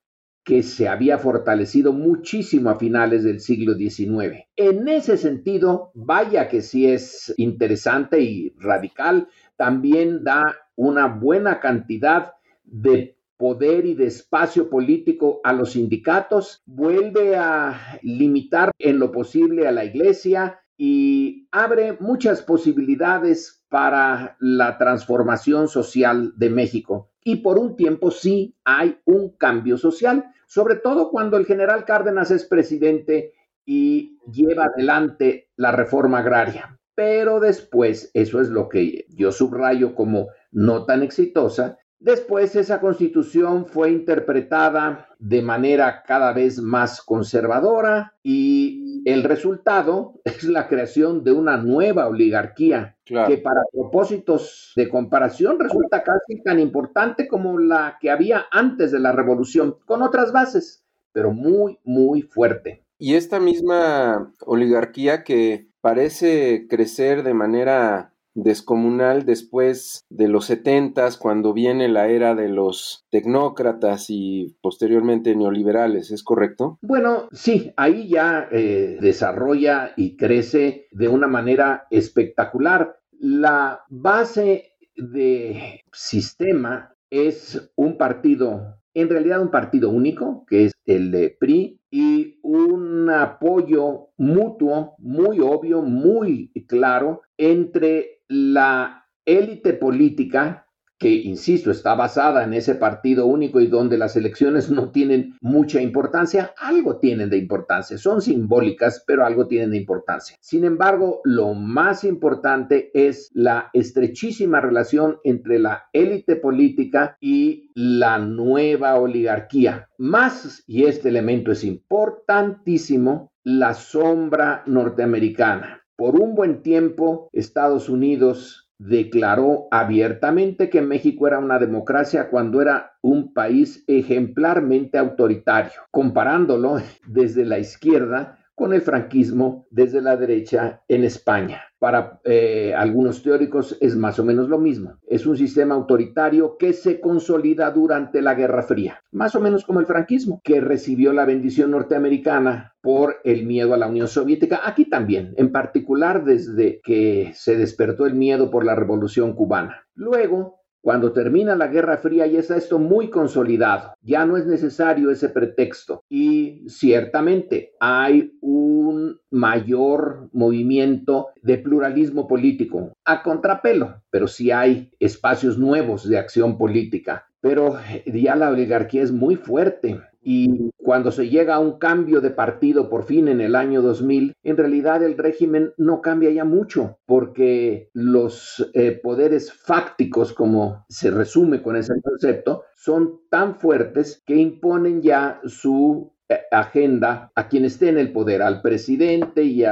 que 0.49 0.63
se 0.63 0.89
había 0.89 1.19
fortalecido 1.19 1.93
muchísimo 1.93 2.71
a 2.71 2.79
finales 2.79 3.23
del 3.23 3.39
siglo 3.39 3.75
XIX. 3.75 4.47
En 4.57 4.89
ese 4.89 5.19
sentido, 5.19 5.91
vaya 5.93 6.49
que 6.49 6.63
sí 6.63 6.87
es 6.87 7.35
interesante 7.37 8.23
y 8.23 8.55
radical, 8.59 9.29
también 9.59 10.25
da 10.25 10.57
una 10.75 11.07
buena 11.07 11.61
cantidad 11.61 12.33
de 12.65 13.19
poder 13.37 13.85
y 13.85 13.93
de 13.93 14.07
espacio 14.07 14.71
político 14.71 15.43
a 15.45 15.53
los 15.53 15.73
sindicatos, 15.73 16.63
vuelve 16.65 17.37
a 17.37 17.99
limitar 18.01 18.71
en 18.79 19.01
lo 19.01 19.13
posible 19.13 19.69
a 19.69 19.73
la 19.73 19.85
iglesia 19.85 20.61
y 20.79 21.47
abre 21.53 21.99
muchas 22.01 22.41
posibilidades 22.41 23.63
para 23.69 24.39
la 24.41 24.79
transformación 24.79 25.69
social 25.69 26.33
de 26.37 26.49
México. 26.49 27.11
Y 27.23 27.37
por 27.37 27.59
un 27.59 27.77
tiempo 27.77 28.11
sí 28.11 28.57
hay 28.65 28.99
un 29.05 29.37
cambio 29.37 29.77
social 29.77 30.33
sobre 30.49 30.77
todo 30.77 31.11
cuando 31.11 31.37
el 31.37 31.45
general 31.45 31.85
Cárdenas 31.85 32.31
es 32.31 32.47
presidente 32.47 33.35
y 33.67 34.19
lleva 34.33 34.65
adelante 34.65 35.51
la 35.57 35.73
reforma 35.73 36.21
agraria. 36.21 36.81
Pero 36.95 37.39
después, 37.39 38.11
eso 38.15 38.41
es 38.41 38.49
lo 38.49 38.69
que 38.69 39.05
yo 39.11 39.31
subrayo 39.31 39.95
como 39.95 40.29
no 40.51 40.87
tan 40.87 41.03
exitosa, 41.03 41.79
después 42.01 42.55
esa 42.57 42.81
constitución 42.81 43.67
fue 43.67 43.91
interpretada 43.91 45.09
de 45.19 45.43
manera 45.43 46.03
cada 46.07 46.33
vez 46.33 46.61
más 46.61 47.03
conservadora 47.03 48.15
y 48.23 49.03
el 49.05 49.25
resultado 49.25 50.21
es 50.25 50.45
la 50.45 50.69
creación 50.69 51.25
de 51.25 51.33
una 51.33 51.57
nueva 51.57 52.09
oligarquía 52.09 52.97
que 53.05 53.39
para 53.39 53.63
propósitos 53.73 54.73
de 54.77 54.89
comparación 54.89 55.59
resulta 55.59 56.03
casi 56.03 56.43
tan 56.43 56.61
importante 56.61 57.27
como 57.27 57.59
la 57.59 57.97
que 58.01 58.11
había 58.11 58.47
antes 58.51 58.93
de 58.93 59.01
la 59.01 59.13
revolución, 59.13 59.77
con 59.87 60.03
otras 60.03 60.31
bases, 60.31 60.85
pero 61.13 61.33
muy, 61.33 61.79
muy 61.85 62.21
fuerte. 62.21 62.85
Y 62.99 63.15
esta 63.15 63.41
misma 63.41 64.33
oligarquía 64.45 65.25
que 65.25 65.69
parece 65.81 66.67
crecer 66.69 67.23
de 67.23 67.33
manera 67.33 68.13
descomunal 68.43 69.25
después 69.25 70.05
de 70.09 70.29
los 70.29 70.47
setentas, 70.47 71.17
cuando 71.17 71.53
viene 71.53 71.89
la 71.89 72.09
era 72.09 72.35
de 72.35 72.49
los 72.49 73.05
tecnócratas 73.11 74.07
y 74.09 74.57
posteriormente 74.61 75.35
neoliberales, 75.35 76.11
¿es 76.11 76.23
correcto? 76.23 76.79
Bueno, 76.83 77.29
sí, 77.33 77.73
ahí 77.77 78.09
ya 78.09 78.49
eh, 78.51 78.99
desarrolla 79.01 79.93
y 79.97 80.17
crece 80.17 80.87
de 80.93 81.09
una 81.09 81.27
manera 81.27 81.87
espectacular. 81.91 82.97
La 83.19 83.81
base 83.89 84.73
de 84.97 85.83
sistema 85.93 86.95
es 87.11 87.73
un 87.77 87.97
partido, 87.97 88.79
en 88.95 89.09
realidad 89.09 89.41
un 89.41 89.51
partido 89.51 89.91
único, 89.91 90.45
que 90.47 90.67
es 90.67 90.73
el 90.87 91.11
de 91.11 91.37
PRI, 91.39 91.81
y 91.91 92.39
un 92.43 93.11
apoyo 93.11 94.11
mutuo 94.19 94.95
muy 94.99 95.41
obvio, 95.41 95.83
muy 95.83 96.53
claro 96.69 97.23
entre 97.39 98.18
la 98.29 99.07
élite 99.25 99.73
política, 99.75 100.67
que, 100.99 101.11
insisto, 101.11 101.71
está 101.71 101.95
basada 101.95 102.43
en 102.43 102.53
ese 102.53 102.75
partido 102.75 103.27
único 103.27 103.61
y 103.61 103.69
donde 103.69 103.97
las 103.97 104.17
elecciones 104.17 104.69
no 104.69 104.91
tienen 104.91 105.37
mucha 105.41 105.81
importancia, 105.81 106.53
algo 106.59 106.99
tienen 106.99 107.31
de 107.31 107.39
importancia, 107.39 107.97
son 107.99 108.21
simbólicas, 108.21 109.05
pero 109.07 109.25
algo 109.25 109.47
tienen 109.47 109.71
de 109.71 109.77
importancia. 109.77 110.37
Sin 110.41 110.65
embargo, 110.65 111.21
lo 111.25 111.55
más 111.55 112.03
importante 112.03 112.91
es 112.95 113.31
la 113.33 113.71
estrechísima 113.73 114.61
relación 114.61 115.19
entre 115.23 115.61
la 115.61 115.85
élite 115.93 116.35
política 116.35 117.17
y 117.21 117.71
la 117.75 118.19
nueva 118.19 118.97
oligarquía. 118.97 119.89
Más, 119.99 120.65
y 120.67 120.85
este 120.85 121.11
elemento 121.11 121.53
es 121.53 121.63
importantísimo, 121.63 123.31
la 123.45 123.73
sombra 123.75 124.65
norteamericana. 124.67 125.85
Por 125.99 126.15
un 126.15 126.37
buen 126.37 126.63
tiempo, 126.63 127.29
Estados 127.33 127.89
Unidos 127.89 128.71
declaró 128.79 129.67
abiertamente 129.73 130.71
que 130.71 130.81
México 130.81 131.27
era 131.27 131.41
una 131.41 131.59
democracia 131.59 132.31
cuando 132.31 132.63
era 132.63 132.93
un 133.03 133.35
país 133.35 133.83
ejemplarmente 133.89 134.97
autoritario, 134.97 135.81
comparándolo 135.91 136.77
desde 137.09 137.45
la 137.45 137.59
izquierda 137.59 138.38
con 138.59 138.75
el 138.75 138.83
franquismo 138.83 139.67
desde 139.71 140.03
la 140.03 140.17
derecha 140.17 140.83
en 140.89 141.05
España. 141.05 141.63
Para 141.79 142.21
eh, 142.25 142.75
algunos 142.77 143.23
teóricos 143.23 143.79
es 143.81 143.95
más 143.95 144.19
o 144.19 144.25
menos 144.25 144.49
lo 144.49 144.59
mismo. 144.59 144.99
Es 145.07 145.27
un 145.27 145.37
sistema 145.37 145.77
autoritario 145.77 146.57
que 146.59 146.73
se 146.73 147.01
consolida 147.01 147.71
durante 147.71 148.21
la 148.21 148.35
Guerra 148.35 148.65
Fría, 148.65 149.01
más 149.13 149.37
o 149.37 149.41
menos 149.41 149.65
como 149.65 149.79
el 149.79 149.87
franquismo, 149.87 150.41
que 150.43 150.61
recibió 150.61 151.13
la 151.13 151.25
bendición 151.25 151.71
norteamericana 151.71 152.75
por 152.83 153.19
el 153.23 153.47
miedo 153.47 153.75
a 153.75 153.79
la 153.79 153.87
Unión 153.87 154.09
Soviética. 154.09 154.63
Aquí 154.65 154.87
también, 154.87 155.35
en 155.37 155.53
particular 155.53 156.25
desde 156.25 156.81
que 156.83 157.31
se 157.35 157.57
despertó 157.57 158.07
el 158.07 158.15
miedo 158.15 158.51
por 158.51 158.65
la 158.65 158.75
Revolución 158.75 159.35
cubana. 159.35 159.87
Luego, 159.95 160.58
cuando 160.81 161.13
termina 161.13 161.55
la 161.55 161.67
Guerra 161.67 161.99
Fría 161.99 162.27
ya 162.27 162.39
está 162.39 162.57
esto 162.57 162.79
muy 162.79 163.11
consolidado, 163.11 163.95
ya 164.01 164.25
no 164.25 164.37
es 164.37 164.47
necesario 164.47 165.11
ese 165.11 165.29
pretexto 165.29 166.03
y 166.09 166.65
ciertamente 166.69 167.73
hay 167.81 168.33
un 168.41 169.21
mayor 169.31 170.29
movimiento 170.33 171.29
de 171.43 171.59
pluralismo 171.59 172.27
político 172.27 172.93
a 173.05 173.23
contrapelo, 173.23 174.03
pero 174.11 174.27
sí 174.27 174.51
hay 174.51 174.91
espacios 174.99 175.59
nuevos 175.59 176.09
de 176.09 176.19
acción 176.19 176.59
política. 176.59 177.28
Pero 177.41 177.77
ya 178.07 178.37
la 178.37 178.51
oligarquía 178.51 179.03
es 179.03 179.13
muy 179.13 179.37
fuerte. 179.37 180.01
Y 180.21 180.71
cuando 180.77 181.11
se 181.11 181.29
llega 181.29 181.55
a 181.55 181.59
un 181.59 181.79
cambio 181.79 182.21
de 182.21 182.31
partido 182.31 182.91
por 182.91 183.05
fin 183.05 183.29
en 183.29 183.41
el 183.41 183.55
año 183.55 183.81
2000, 183.83 184.35
en 184.43 184.57
realidad 184.57 185.03
el 185.03 185.17
régimen 185.17 185.73
no 185.79 186.03
cambia 186.03 186.31
ya 186.31 186.45
mucho, 186.45 186.99
porque 187.07 187.89
los 187.95 188.71
eh, 188.75 188.93
poderes 188.93 189.53
fácticos, 189.53 190.33
como 190.33 190.85
se 190.89 191.11
resume 191.11 191.63
con 191.63 191.77
ese 191.77 191.95
concepto, 192.03 192.65
son 192.75 193.21
tan 193.31 193.55
fuertes 193.55 194.23
que 194.27 194.37
imponen 194.37 195.01
ya 195.01 195.41
su 195.45 196.13
eh, 196.13 196.18
agenda 196.51 197.33
a 197.35 197.49
quien 197.49 197.65
esté 197.65 197.89
en 197.89 197.99
el 197.99 198.13
poder, 198.13 198.43
al 198.43 198.61
presidente 198.61 199.45
y, 199.45 199.65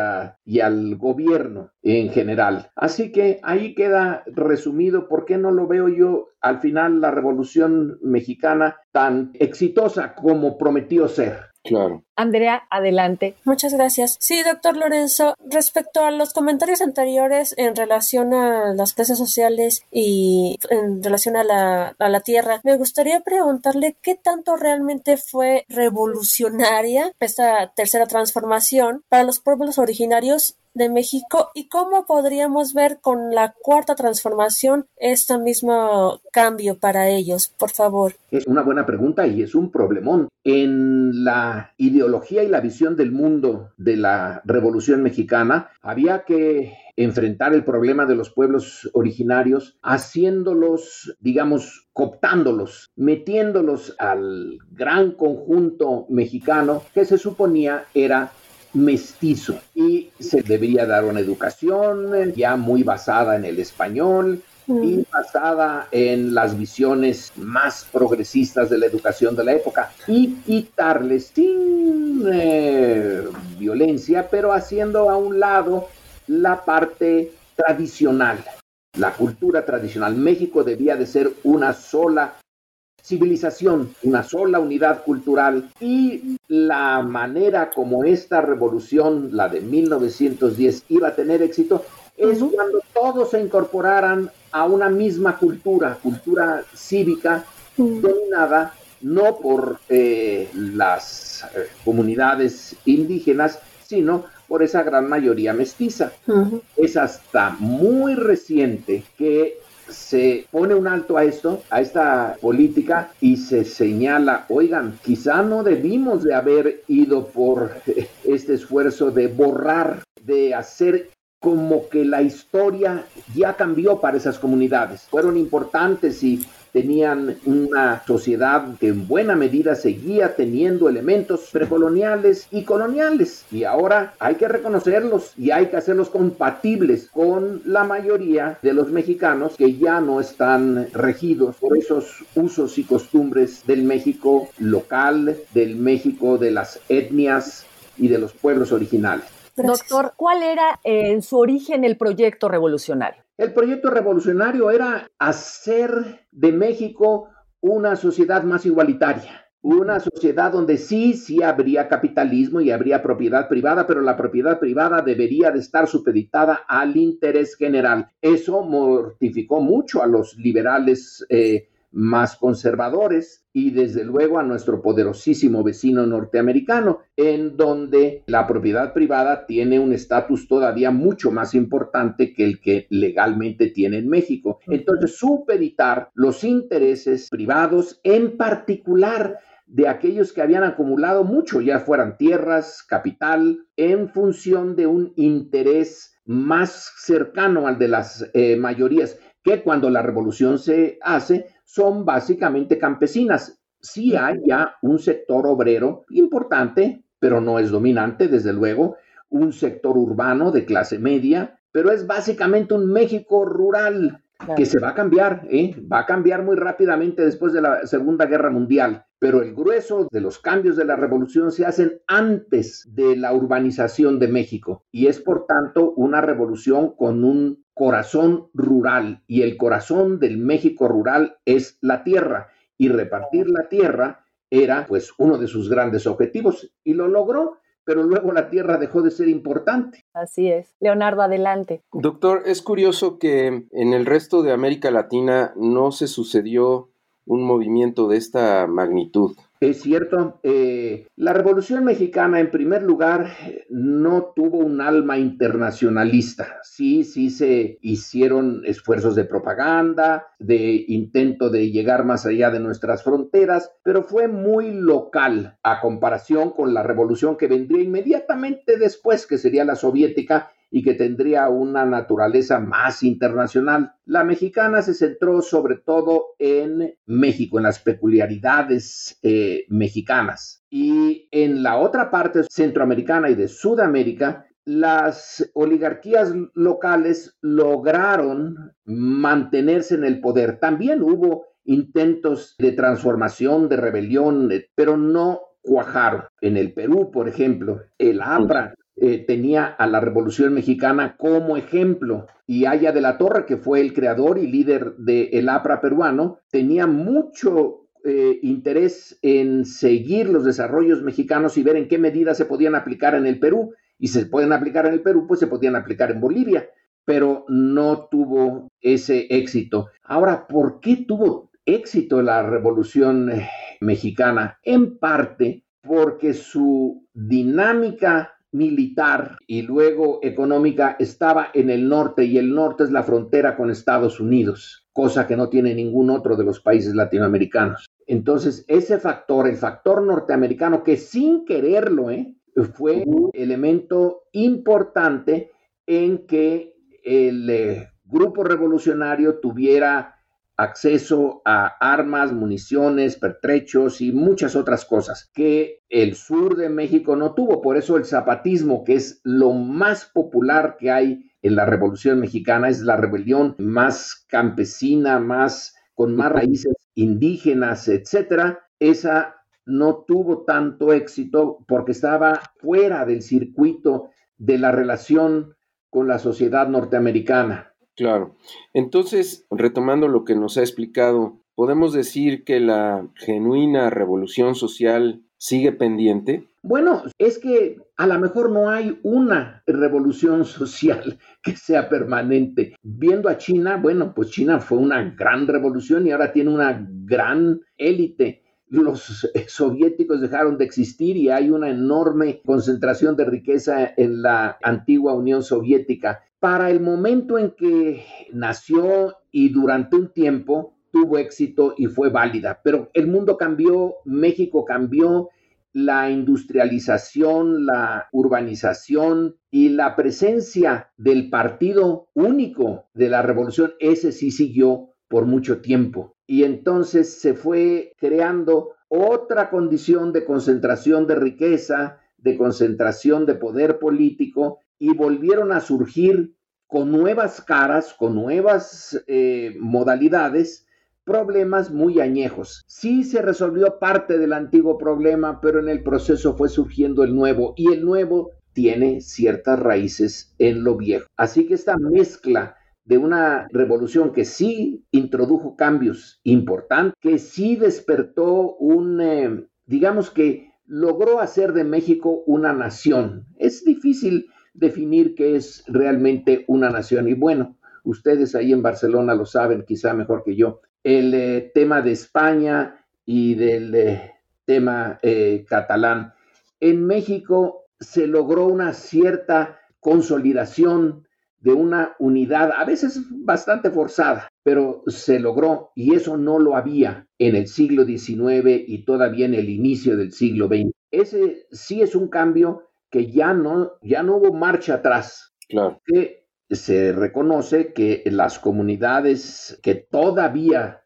y 0.45 0.61
al 0.61 0.97
gobierno 0.97 1.73
en 1.83 2.11
general. 2.11 2.71
Así 2.75 3.13
que 3.13 3.41
ahí 3.43 3.75
queda 3.75 4.25
resumido 4.27 5.09
por 5.09 5.25
qué 5.25 5.39
no 5.39 5.51
lo 5.51 5.67
veo 5.67 5.89
yo 5.89 6.29
al 6.41 6.61
final 6.61 7.01
la 7.01 7.11
revolución 7.11 7.99
mexicana 8.03 8.77
tan 8.93 9.33
exitosa 9.35 10.15
como 10.15 10.59
prometió 10.59 11.09
ser. 11.09 11.47
Claro. 11.67 12.03
Andrea, 12.17 12.63
adelante. 12.71 13.35
Muchas 13.45 13.75
gracias. 13.75 14.17
Sí, 14.21 14.43
doctor 14.43 14.77
Lorenzo, 14.77 15.35
respecto 15.45 16.05
a 16.05 16.11
los 16.11 16.33
comentarios 16.33 16.81
anteriores 16.81 17.55
en 17.59 17.77
relación 17.77 18.33
a 18.33 18.73
las 18.75 18.95
clases 18.95 19.19
sociales 19.19 19.85
y 19.91 20.59
en 20.71 21.03
relación 21.03 21.37
a 21.37 21.45
la, 21.45 21.95
a 21.99 22.09
la 22.09 22.21
tierra, 22.21 22.61
me 22.65 22.77
gustaría 22.77 23.21
preguntarle 23.21 23.97
qué 24.01 24.15
tanto 24.15 24.57
realmente 24.57 25.17
fue 25.17 25.67
revolucionaria 25.69 27.13
esta 27.21 27.73
tercera 27.75 28.07
transformación 28.07 29.03
para 29.09 29.25
los 29.25 29.41
pueblos 29.41 29.79
originarios 29.79 30.57
de 30.77 30.91
México 30.91 31.51
y 31.55 31.69
cómo 31.69 32.05
podríamos 32.07 32.75
ver 32.75 32.99
con 33.01 33.35
la 33.35 33.55
cuarta 33.61 33.95
transformación 33.95 34.87
este 34.97 35.39
mismo 35.39 36.21
cambio 36.33 36.79
para 36.79 37.09
ellos, 37.09 37.49
por 37.49 37.71
favor. 37.71 38.15
Es 38.31 38.47
una 38.47 38.63
buena 38.63 38.85
pregunta 38.85 39.27
y 39.27 39.43
es 39.43 39.55
un 39.55 39.71
problemón. 39.71 40.29
En 40.45 41.25
la 41.25 41.73
ideología 41.79 42.45
y 42.45 42.49
la 42.49 42.61
visión 42.61 42.95
del 42.95 43.11
mundo 43.11 43.73
de 43.79 43.97
la 43.97 44.43
Revolución 44.45 45.03
Mexicana 45.03 45.71
había 45.81 46.25
que 46.25 46.75
enfrentar 46.97 47.55
el 47.55 47.65
problema 47.65 48.07
de 48.07 48.15
los 48.15 48.31
pueblos 48.31 48.89
originarios, 48.93 49.79
haciéndolos, 49.83 51.17
digamos, 51.21 51.89
cooptándolos, 51.93 52.91
metiéndolos 52.97 53.95
al 53.99 54.59
gran 54.71 55.13
conjunto 55.13 56.07
mexicano 56.09 56.83
que 56.95 57.05
se 57.05 57.19
suponía 57.19 57.85
era 57.95 58.33
mestizo 58.77 59.59
y 59.75 60.11
se 60.19 60.43
debería 60.43 60.87
dar 60.87 61.05
una 61.05 61.21
educación 61.21 62.33
ya 62.35 62.57
muy 62.57 62.83
basada 62.83 63.37
en 63.37 63.45
el 63.45 63.59
español 63.59 64.43
y 64.69 65.05
basada 65.13 65.87
en 65.93 66.35
las 66.35 66.59
visiones 66.59 67.33
más 67.37 67.87
progresistas 67.93 68.69
de 68.69 68.79
la 68.79 68.87
educación 68.87 69.37
de 69.37 69.45
la 69.45 69.53
época 69.53 69.93
y 70.09 70.35
quitarles 70.45 71.31
sin 71.33 72.25
eh, 72.33 73.23
violencia, 73.59 74.29
pero 74.29 74.53
haciendo 74.53 75.09
a 75.09 75.17
un 75.17 75.39
lado 75.39 75.89
la 76.27 76.65
parte 76.65 77.33
tradicional, 77.55 78.45
la 78.99 79.13
cultura 79.13 79.65
tradicional. 79.65 80.17
México 80.17 80.65
debía 80.65 80.97
de 80.97 81.07
ser 81.07 81.31
una 81.45 81.73
sola 81.73 82.35
civilización, 83.07 83.95
una 84.03 84.25
sola 84.25 84.59
unidad 84.59 85.05
cultural 85.05 85.71
y 85.81 86.39
la 86.49 87.03
manera 87.03 87.71
como 87.71 88.03
esta 88.05 88.41
revolución, 88.41 89.31
la 89.33 89.49
de 89.49 89.61
1910, 89.61 90.85
iba 90.89 91.09
a 91.09 91.15
tener 91.15 91.41
éxito 91.41 91.85
es 92.17 92.39
cuando 92.39 92.81
todos 92.95 93.31
se 93.31 93.41
incorporaran 93.41 94.31
a 94.51 94.65
una 94.65 94.89
misma 94.89 95.37
cultura, 95.37 95.99
cultura 96.03 96.65
cívica 96.75 97.45
dominada 97.77 98.73
no 99.03 99.37
por 99.37 99.79
eh, 99.91 100.49
las 100.55 101.45
eh, 101.55 101.67
comunidades 101.85 102.75
indígenas, 102.87 103.59
sino 103.87 104.25
por 104.49 104.63
esa 104.63 104.83
gran 104.83 105.09
mayoría 105.09 105.53
mestiza. 105.53 106.13
Es 106.77 106.97
hasta 106.97 107.51
muy 107.59 108.15
reciente 108.15 109.05
que 109.19 109.59
se 109.89 110.47
pone 110.51 110.75
un 110.75 110.87
alto 110.87 111.17
a 111.17 111.25
esto, 111.25 111.63
a 111.71 111.81
esta 111.81 112.37
política 112.41 113.11
y 113.21 113.37
se 113.37 113.65
señala, 113.65 114.45
oigan, 114.49 114.99
quizá 115.05 115.43
no 115.43 115.63
debimos 115.63 116.25
de 116.25 116.35
haber 116.35 116.83
ido 116.89 117.27
por 117.29 117.73
este 118.25 118.55
esfuerzo 118.55 119.11
de 119.11 119.29
borrar, 119.29 120.03
de 120.23 120.55
hacer 120.55 121.11
como 121.41 121.89
que 121.89 122.05
la 122.05 122.23
historia 122.23 123.05
ya 123.35 123.55
cambió 123.55 124.01
para 124.01 124.17
esas 124.17 124.39
comunidades. 124.39 125.03
Fueron 125.03 125.37
importantes 125.37 126.23
y 126.23 126.45
tenían 126.77 127.39
una 127.47 128.03
sociedad 128.07 128.77
que 128.79 128.89
en 128.89 129.09
buena 129.09 129.35
medida 129.35 129.75
seguía 129.77 130.37
teniendo 130.37 130.91
elementos 130.91 131.49
precoloniales 131.51 132.49
y 132.51 132.65
coloniales. 132.65 133.47
Y 133.51 133.65
ahora 133.65 134.13
hay 134.19 134.35
que 134.35 134.47
reconocerlos 134.47 135.33
y 135.39 135.53
hay 135.53 135.69
que 135.69 135.79
hacerlos 135.79 136.11
compatibles 136.11 137.09
con 137.11 137.63
la 137.65 137.85
mayoría 137.85 138.59
de 138.61 138.75
los 138.75 138.91
mexicanos 138.91 139.57
que 139.57 139.79
ya 139.79 140.03
no 140.03 140.21
están 140.21 140.89
regidos 140.93 141.57
por 141.57 141.79
esos 141.79 142.23
usos 142.35 142.77
y 142.77 142.85
costumbres 142.85 143.67
del 143.67 143.83
México 143.83 144.51
local, 144.59 145.35
del 145.55 145.77
México 145.77 146.37
de 146.37 146.51
las 146.51 146.79
etnias 146.91 147.65
y 147.97 148.09
de 148.09 148.19
los 148.19 148.35
pueblos 148.35 148.71
originales. 148.71 149.25
Doctor, 149.57 150.13
¿cuál 150.15 150.43
era 150.43 150.79
en 150.85 151.23
su 151.23 151.39
origen 151.39 151.85
el 151.85 151.97
proyecto 151.97 152.51
revolucionario? 152.51 153.26
El 153.39 153.53
proyecto 153.53 153.91
revolucionario 153.91 154.71
era 154.71 155.11
hacer 155.19 156.27
de 156.33 156.53
México 156.53 157.29
una 157.61 157.95
sociedad 157.97 158.43
más 158.45 158.65
igualitaria, 158.65 159.47
una 159.61 160.01
sociedad 160.01 160.53
donde 160.53 160.79
sí, 160.79 161.13
sí 161.13 161.43
habría 161.43 161.87
capitalismo 161.87 162.63
y 162.63 162.71
habría 162.71 163.03
propiedad 163.03 163.47
privada, 163.47 163.87
pero 163.87 164.01
la 164.01 164.17
propiedad 164.17 164.59
privada 164.59 165.03
debería 165.03 165.51
de 165.51 165.59
estar 165.59 165.87
supeditada 165.87 166.63
al 166.67 166.97
interés 166.97 167.57
general. 167.57 168.09
Eso 168.23 168.63
mortificó 168.63 169.61
mucho 169.61 170.03
a 170.03 170.07
los 170.07 170.39
liberales 170.39 171.27
eh, 171.29 171.69
más 171.97 172.37
conservadores 172.37 173.47
y 173.55 173.71
desde 173.71 174.05
luego 174.05 174.39
a 174.39 174.43
nuestro 174.43 174.83
poderosísimo 174.83 175.65
vecino 175.65 176.07
norteamericano, 176.07 177.01
en 177.17 177.57
donde 177.57 178.23
la 178.27 178.47
propiedad 178.47 178.93
privada 178.93 179.47
tiene 179.47 179.81
un 179.81 179.95
estatus 179.95 180.47
todavía 180.47 180.91
mucho 180.91 181.31
más 181.31 181.55
importante 181.55 182.35
que 182.35 182.45
el 182.45 182.61
que 182.61 182.87
legalmente 182.91 183.71
tiene 183.71 183.97
en 183.97 184.11
México. 184.11 184.61
Entonces, 184.67 185.17
supeditar 185.17 186.11
los 186.13 186.45
intereses 186.45 187.29
privados, 187.31 187.99
en 188.05 188.37
particular 188.37 189.39
de 189.67 189.89
aquellos 189.89 190.35
que 190.35 190.43
habían 190.43 190.65
acumulado 190.65 191.25
mucho, 191.25 191.63
ya 191.63 191.81
fueran 191.81 192.19
tierras, 192.19 192.85
capital, 192.87 193.67
en 193.77 194.11
función 194.11 194.77
de 194.77 194.87
un 194.87 195.15
interés 195.17 196.15
más 196.27 196.93
cercano 196.99 197.67
al 197.67 197.79
de 197.79 197.89
las 197.89 198.29
eh, 198.35 198.57
mayorías, 198.57 199.19
que 199.43 199.63
cuando 199.63 199.91
la 199.91 200.03
revolución 200.03 200.59
se 200.59 200.99
hace, 201.01 201.47
son 201.67 202.05
básicamente 202.05 202.79
campesinas. 202.79 203.61
Sí 203.81 204.17
hay 204.17 204.41
ya 204.47 204.77
un 204.83 204.99
sector 204.99 205.47
obrero 205.47 206.05
importante, 206.11 207.05
pero 207.19 207.41
no 207.41 207.59
es 207.59 207.71
dominante, 207.71 208.29
desde 208.29 208.53
luego, 208.53 208.97
un 209.29 209.53
sector 209.53 209.99
urbano 209.99 210.53
de 210.53 210.65
clase 210.65 210.99
media, 210.99 211.59
pero 211.73 211.91
es 211.91 212.07
básicamente 212.07 212.73
un 212.73 212.91
México 212.91 213.45
rural 213.45 214.23
que 214.57 214.67
se 214.67 214.79
va 214.79 214.91
a 214.91 214.95
cambiar, 214.95 215.47
¿eh? 215.51 215.75
va 215.91 216.01
a 216.01 216.07
cambiar 216.07 216.43
muy 216.43 216.57
rápidamente 216.57 217.25
después 217.25 217.53
de 217.53 217.63
la 217.63 217.87
Segunda 217.87 218.27
Guerra 218.27 218.51
Mundial, 218.51 219.07
pero 219.19 219.43
el 219.43 219.55
grueso 219.55 220.09
de 220.11 220.21
los 220.21 220.39
cambios 220.39 220.77
de 220.77 220.85
la 220.85 220.97
revolución 220.97 221.51
se 221.51 221.65
hacen 221.65 222.01
antes 222.07 222.87
de 222.93 223.17
la 223.17 223.33
urbanización 223.33 224.19
de 224.19 224.29
México 224.29 224.85
y 224.93 225.07
es 225.07 225.21
por 225.21 225.47
tanto 225.47 225.93
una 225.93 226.21
revolución 226.21 226.95
con 226.95 227.25
un 227.25 227.65
corazón 227.75 228.49
rural 228.53 229.23
y 229.27 229.43
el 229.43 229.57
corazón 229.57 230.19
del 230.19 230.39
México 230.39 230.89
rural 230.89 231.39
es 231.45 231.79
la 231.81 232.05
tierra 232.05 232.49
y 232.79 232.89
repartir 232.89 233.49
la 233.49 233.69
tierra 233.69 234.25
era 234.51 234.87
pues 234.87 235.13
uno 235.19 235.39
de 235.39 235.49
sus 235.49 235.69
grandes 235.69 236.07
objetivos 236.07 236.73
y 236.85 236.95
lo 236.95 237.09
logró, 237.09 237.59
pero 237.87 238.03
luego 238.03 238.33
la 238.33 238.51
tierra 238.51 238.77
dejó 238.77 239.01
de 239.01 239.13
ser 239.13 239.29
importante. 239.29 240.05
Así 240.13 240.51
es. 240.51 240.75
Leonardo, 240.81 241.23
adelante. 241.23 241.83
Doctor, 241.93 242.43
es 242.45 242.61
curioso 242.61 243.19
que 243.19 243.67
en 243.71 243.95
el 243.95 244.05
resto 244.05 244.43
de 244.43 244.53
América 244.53 244.91
Latina 244.91 245.53
no 245.57 245.93
se 245.93 246.09
sucedió 246.09 246.91
un 247.25 247.45
movimiento 247.45 248.09
de 248.09 248.17
esta 248.17 248.67
magnitud. 248.67 249.37
Es 249.59 249.81
cierto, 249.81 250.39
eh, 250.43 251.07
la 251.17 251.33
Revolución 251.33 251.83
Mexicana 251.83 252.41
en 252.41 252.51
primer 252.51 252.83
lugar 252.83 253.33
no 253.71 254.33
tuvo 254.37 254.59
un 254.59 254.83
alma 254.83 255.17
internacionalista. 255.17 256.59
Sí, 256.63 257.05
sí 257.05 257.31
se 257.31 257.79
hicieron 257.81 258.63
esfuerzos 258.67 259.15
de 259.15 259.25
propaganda, 259.25 260.27
de 260.39 260.85
intento 260.89 261.49
de 261.49 261.71
llegar 261.71 262.05
más 262.05 262.27
allá 262.27 262.51
de 262.51 262.61
nuestras 262.61 263.03
fronteras, 263.03 263.73
pero 263.83 264.03
fue 264.03 264.29
muy 264.29 264.73
local 264.73 265.57
a 265.63 265.81
comparación 265.81 266.51
con 266.51 266.75
la 266.75 266.83
revolución 266.83 267.39
que 267.39 267.47
vendría 267.47 267.83
inmediatamente 267.83 268.77
después, 268.77 269.27
que 269.27 269.39
sería 269.39 269.65
la 269.65 269.75
soviética, 269.75 270.51
y 270.71 270.83
que 270.83 270.95
tendría 270.95 271.49
una 271.49 271.85
naturaleza 271.85 272.61
más 272.61 273.03
internacional. 273.03 273.95
La 274.05 274.25
mexicana 274.25 274.83
se 274.83 274.95
centró 274.95 275.41
sobre 275.43 275.77
todo 275.77 276.35
en 276.39 276.95
México, 277.07 277.59
en 277.59 277.65
las 277.65 277.79
peculiaridades 277.79 279.19
eh, 279.23 279.65
mexicanas. 279.69 280.65
Y 280.71 281.29
en 281.31 281.63
la 281.63 281.79
otra 281.79 282.11
parte 282.11 282.43
centroamericana 282.51 283.31
y 283.31 283.35
de 283.35 283.49
Sudamérica, 283.49 284.47
las 284.65 285.49
oligarquías 285.55 286.35
locales 286.55 287.37
lograron 287.41 288.73
mantenerse 288.85 289.95
en 289.95 290.05
el 290.05 290.21
poder. 290.21 290.59
También 290.59 291.03
hubo 291.03 291.47
intentos 291.65 292.57
de 292.59 292.73
transformación, 292.73 293.69
de 293.69 293.77
rebelión, 293.77 294.51
eh, 294.51 294.69
pero 294.75 294.97
no 294.97 295.41
cuajaron. 295.63 296.25
En 296.41 296.57
el 296.57 296.73
Perú, 296.73 297.11
por 297.13 297.29
ejemplo, 297.29 297.83
el 297.99 298.21
APRA 298.21 298.75
eh, 298.99 299.25
tenía 299.27 299.67
a 299.67 299.87
la 299.87 300.01
Revolución 300.01 300.55
Mexicana 300.55 301.17
como 301.19 301.59
ejemplo 301.59 302.27
y 302.47 302.65
Aya 302.65 302.93
de 302.93 303.03
la 303.03 303.19
Torre, 303.19 303.45
que 303.45 303.59
fue 303.59 303.81
el 303.81 303.93
creador 303.93 304.39
y 304.39 304.47
líder 304.47 304.97
del 304.97 305.49
APRA 305.51 305.83
peruano, 305.83 306.41
tenía 306.51 306.87
mucho 306.87 307.89
eh, 308.05 308.39
interés 308.43 309.19
en 309.21 309.65
seguir 309.65 310.31
los 310.31 310.45
desarrollos 310.45 311.03
mexicanos 311.03 311.59
y 311.59 311.63
ver 311.63 311.77
en 311.77 311.89
qué 311.89 311.99
medidas 311.99 312.39
se 312.39 312.47
podían 312.47 312.75
aplicar 312.75 313.15
en 313.15 313.27
el 313.27 313.39
Perú. 313.39 313.75
Y 313.99 314.09
se 314.09 314.27
pueden 314.27 314.53
aplicar 314.53 314.87
en 314.87 314.93
el 314.93 315.03
Perú, 315.03 315.27
pues 315.27 315.41
se 315.41 315.47
podían 315.47 315.75
aplicar 315.75 316.11
en 316.11 316.21
Bolivia, 316.21 316.69
pero 317.05 317.45
no 317.49 318.09
tuvo 318.11 318.69
ese 318.81 319.27
éxito. 319.31 319.89
Ahora, 320.03 320.47
¿por 320.47 320.81
qué 320.81 321.05
tuvo 321.07 321.51
éxito 321.65 322.23
la 322.23 322.43
Revolución 322.43 323.31
eh, 323.31 323.49
Mexicana? 323.81 324.59
En 324.63 324.99
parte 324.99 325.65
porque 325.83 326.33
su 326.33 327.07
dinámica 327.13 328.36
militar 328.57 329.39
y 329.47 329.63
luego 329.63 330.21
económica 330.23 330.97
estaba 330.99 331.49
en 331.53 331.71
el 331.71 331.89
norte 331.89 332.25
y 332.25 332.39
el 332.39 332.55
norte 332.55 332.85
es 332.85 332.91
la 332.91 333.03
frontera 333.03 333.57
con 333.57 333.71
Estados 333.71 334.21
Unidos, 334.21 334.89
cosa 334.93 335.27
que 335.27 335.37
no 335.37 335.49
tiene 335.49 335.75
ningún 335.75 336.11
otro 336.11 336.37
de 336.37 336.45
los 336.45 336.61
países 336.61 336.95
latinoamericanos. 336.95 337.87
Entonces, 338.07 338.65
ese 338.69 338.99
factor, 338.99 339.49
el 339.49 339.57
factor 339.57 340.03
norteamericano, 340.03 340.83
que 340.83 340.97
sin 340.97 341.45
quererlo, 341.45 342.11
¿eh? 342.11 342.35
fue 342.75 343.03
un 343.07 343.31
elemento 343.35 344.23
importante 344.33 345.51
en 345.87 346.27
que 346.27 346.75
el 347.05 347.51
eh, 347.51 347.89
grupo 348.05 348.45
revolucionario 348.45 349.39
tuviera 349.41 350.16
acceso 350.57 351.43
a 351.45 351.67
armas, 351.81 352.33
municiones, 352.33 353.17
pertrechos 353.17 354.01
y 354.01 354.13
muchas 354.13 354.57
otras 354.57 354.85
cosas 354.85 355.31
que 355.35 355.81
el 355.89 356.15
sur 356.15 356.57
de 356.57 356.69
México 356.69 357.15
no 357.15 357.35
tuvo. 357.35 357.61
Por 357.61 357.77
eso 357.77 357.97
el 357.97 358.05
zapatismo, 358.05 358.83
que 358.85 358.95
es 358.95 359.21
lo 359.23 359.53
más 359.53 360.07
popular 360.07 360.77
que 360.79 360.91
hay 360.91 361.31
en 361.43 361.57
la 361.57 361.67
Revolución 361.67 362.21
Mexicana, 362.21 362.69
es 362.69 362.81
la 362.81 362.97
rebelión 362.97 363.55
más 363.59 364.25
campesina, 364.29 365.19
más 365.19 365.75
con 365.95 366.17
más 366.17 366.33
raíces 366.33 366.75
indígenas, 366.95 367.89
etcétera. 367.89 368.61
Esa 368.79 369.37
no 369.67 370.05
tuvo 370.07 370.45
tanto 370.45 370.93
éxito 370.93 371.59
porque 371.67 371.93
estaba 371.93 372.41
fuera 372.59 373.05
del 373.05 373.23
circuito 373.23 374.11
de 374.39 374.59
la 374.59 374.71
relación 374.71 375.57
con 375.91 376.09
la 376.09 376.19
sociedad 376.19 376.69
norteamericana. 376.69 377.73
Claro. 377.97 378.37
Entonces, 378.75 379.47
retomando 379.51 380.07
lo 380.09 380.25
que 380.25 380.35
nos 380.35 380.59
ha 380.59 380.61
explicado, 380.61 381.41
¿podemos 381.55 381.93
decir 381.93 382.45
que 382.45 382.61
la 382.61 383.09
genuina 383.15 383.89
revolución 383.91 384.55
social 384.55 385.23
sigue 385.39 385.73
pendiente? 385.73 386.47
Bueno, 386.63 387.05
es 387.19 387.39
que 387.39 387.79
a 387.97 388.07
lo 388.07 388.19
mejor 388.19 388.51
no 388.51 388.69
hay 388.69 388.99
una 389.03 389.63
revolución 389.67 390.45
social 390.45 391.19
que 391.43 391.57
sea 391.57 391.89
permanente. 391.89 392.75
Viendo 392.83 393.29
a 393.29 393.39
China, 393.39 393.79
bueno, 393.83 394.13
pues 394.15 394.31
China 394.31 394.61
fue 394.61 394.79
una 394.79 395.15
gran 395.17 395.47
revolución 395.47 396.07
y 396.07 396.11
ahora 396.11 396.33
tiene 396.33 396.51
una 396.51 396.87
gran 396.89 397.61
élite 397.79 398.43
los 398.69 399.31
soviéticos 399.47 400.21
dejaron 400.21 400.59
de 400.59 400.65
existir 400.65 401.17
y 401.17 401.31
hay 401.31 401.51
una 401.51 401.71
enorme 401.71 402.41
concentración 402.45 403.17
de 403.17 403.25
riqueza 403.25 403.93
en 403.97 404.23
la 404.23 404.59
antigua 404.63 405.15
Unión 405.15 405.43
Soviética 405.43 406.25
para 406.41 406.71
el 406.71 406.81
momento 406.81 407.39
en 407.39 407.53
que 407.53 408.05
nació 408.33 409.17
y 409.31 409.49
durante 409.51 409.97
un 409.97 410.13
tiempo 410.13 410.75
tuvo 410.91 411.19
éxito 411.19 411.75
y 411.77 411.87
fue 411.87 412.11
válida. 412.11 412.61
Pero 412.63 412.91
el 412.95 413.07
mundo 413.07 413.37
cambió, 413.37 413.97
México 414.05 414.65
cambió, 414.65 415.31
la 415.73 416.11
industrialización, 416.11 417.67
la 417.67 418.09
urbanización 418.11 419.37
y 419.51 419.69
la 419.69 419.95
presencia 419.95 420.91
del 420.97 421.29
partido 421.29 422.09
único 422.15 422.87
de 422.95 423.11
la 423.11 423.21
revolución, 423.21 423.75
ese 423.79 424.11
sí 424.11 424.31
siguió 424.31 424.95
por 425.09 425.27
mucho 425.27 425.61
tiempo. 425.61 426.17
Y 426.27 426.45
entonces 426.45 427.21
se 427.21 427.35
fue 427.35 427.93
creando 427.99 428.71
otra 428.89 429.51
condición 429.51 430.15
de 430.15 430.25
concentración 430.25 431.07
de 431.07 431.17
riqueza, 431.17 431.99
de 432.17 432.39
concentración 432.39 433.27
de 433.27 433.35
poder 433.35 433.79
político 433.79 434.61
y 434.79 434.95
volvieron 434.95 435.53
a 435.53 435.61
surgir 435.61 436.37
con 436.67 436.91
nuevas 436.91 437.41
caras, 437.41 437.95
con 437.95 438.15
nuevas 438.15 439.03
eh, 439.07 439.55
modalidades, 439.61 440.67
problemas 441.05 441.71
muy 441.71 442.01
añejos. 442.01 442.65
Sí 442.67 443.05
se 443.05 443.23
resolvió 443.23 443.79
parte 443.79 444.19
del 444.19 444.33
antiguo 444.33 444.77
problema, 444.77 445.41
pero 445.41 445.61
en 445.61 445.69
el 445.69 445.83
proceso 445.83 446.37
fue 446.37 446.49
surgiendo 446.49 447.05
el 447.05 447.15
nuevo 447.15 447.55
y 447.57 447.73
el 447.73 447.85
nuevo 447.85 448.33
tiene 448.53 449.01
ciertas 449.01 449.59
raíces 449.61 450.35
en 450.39 450.65
lo 450.65 450.77
viejo. 450.77 451.07
Así 451.17 451.47
que 451.47 451.55
esta 451.55 451.77
mezcla 451.77 452.57
de 452.85 452.99
una 452.99 453.47
revolución 453.51 454.13
que 454.13 454.25
sí 454.25 454.85
introdujo 454.91 455.57
cambios 455.57 456.21
importantes, 456.25 456.95
que 457.01 457.19
sí 457.19 457.57
despertó 457.57 458.57
un, 458.57 459.01
eh, 459.01 459.47
digamos 459.67 460.11
que 460.11 460.53
logró 460.67 461.21
hacer 461.21 461.53
de 461.53 461.65
México 461.65 462.23
una 462.27 462.53
nación. 462.53 463.27
Es 463.37 463.65
difícil 463.65 464.27
definir 464.59 465.15
qué 465.15 465.37
es 465.37 465.65
realmente 465.67 466.45
una 466.49 466.71
nación. 466.71 467.09
Y 467.09 467.15
bueno, 467.15 467.57
ustedes 467.85 468.35
ahí 468.35 468.53
en 468.53 468.63
Barcelona 468.63 469.15
lo 469.15 469.27
saben 469.27 469.65
quizá 469.67 469.95
mejor 469.95 470.23
que 470.25 470.37
yo. 470.37 470.61
El 470.83 471.15
eh, 471.15 471.51
tema 471.55 471.83
de 471.83 471.93
España 471.93 472.85
y 473.05 473.35
del 473.35 473.75
eh, 473.75 474.13
tema 474.45 474.99
eh, 475.03 475.45
catalán. 475.49 476.13
En 476.61 476.87
México 476.87 477.67
se 477.79 478.07
logró 478.07 478.47
una 478.47 478.73
cierta 478.73 479.61
consolidación 479.81 481.07
de 481.41 481.53
una 481.53 481.95
unidad, 481.99 482.51
a 482.57 482.65
veces 482.65 483.01
bastante 483.11 483.71
forzada, 483.71 484.29
pero 484.43 484.83
se 484.87 485.21
logró 485.21 485.71
y 485.75 485.95
eso 485.95 486.17
no 486.17 486.39
lo 486.39 486.57
había 486.57 487.07
en 487.19 487.37
el 487.37 487.47
siglo 487.47 487.85
XIX 487.85 488.65
y 488.67 488.85
todavía 488.85 489.27
en 489.27 489.35
el 489.35 489.49
inicio 489.49 489.97
del 489.97 490.13
siglo 490.13 490.49
XX. 490.49 490.73
Ese 490.91 491.47
sí 491.53 491.83
es 491.83 491.95
un 491.95 492.09
cambio 492.09 492.71
que 492.91 493.11
ya 493.11 493.33
no, 493.35 493.73
ya 493.83 494.03
no 494.03 494.17
hubo 494.17 494.33
marcha 494.33 494.75
atrás. 494.75 495.35
Claro. 495.49 495.81
Que 495.85 496.27
se 496.51 496.93
reconoce 496.93 497.73
que 497.73 498.03
las 498.07 498.39
comunidades 498.39 499.59
que 499.63 499.75
todavía 499.75 500.85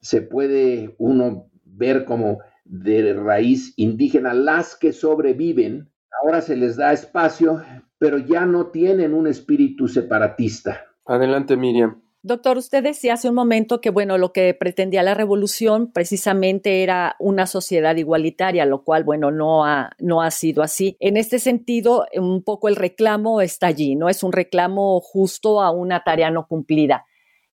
se 0.00 0.22
puede 0.22 0.94
uno 0.98 1.50
ver 1.64 2.04
como 2.04 2.38
de 2.64 3.14
raíz 3.14 3.74
indígena, 3.76 4.34
las 4.34 4.76
que 4.76 4.92
sobreviven, 4.92 5.90
ahora 6.22 6.40
se 6.40 6.56
les 6.56 6.76
da 6.76 6.92
espacio, 6.92 7.62
pero 7.98 8.18
ya 8.18 8.46
no 8.46 8.68
tienen 8.70 9.14
un 9.14 9.26
espíritu 9.26 9.88
separatista. 9.88 10.86
Adelante, 11.04 11.56
Miriam. 11.56 12.02
Doctor, 12.22 12.58
usted 12.58 12.82
decía 12.82 13.14
hace 13.14 13.28
un 13.28 13.36
momento 13.36 13.80
que, 13.80 13.90
bueno, 13.90 14.18
lo 14.18 14.32
que 14.32 14.52
pretendía 14.52 15.04
la 15.04 15.14
revolución 15.14 15.92
precisamente 15.92 16.82
era 16.82 17.14
una 17.20 17.46
sociedad 17.46 17.94
igualitaria, 17.94 18.66
lo 18.66 18.82
cual, 18.82 19.04
bueno, 19.04 19.30
no 19.30 19.64
ha, 19.64 19.92
no 20.00 20.22
ha 20.22 20.32
sido 20.32 20.64
así. 20.64 20.96
En 20.98 21.16
este 21.16 21.38
sentido, 21.38 22.04
un 22.14 22.42
poco 22.42 22.68
el 22.68 22.74
reclamo 22.74 23.40
está 23.40 23.68
allí, 23.68 23.94
¿no? 23.94 24.08
Es 24.08 24.24
un 24.24 24.32
reclamo 24.32 25.00
justo 25.00 25.62
a 25.62 25.70
una 25.70 26.02
tarea 26.02 26.32
no 26.32 26.48
cumplida. 26.48 27.06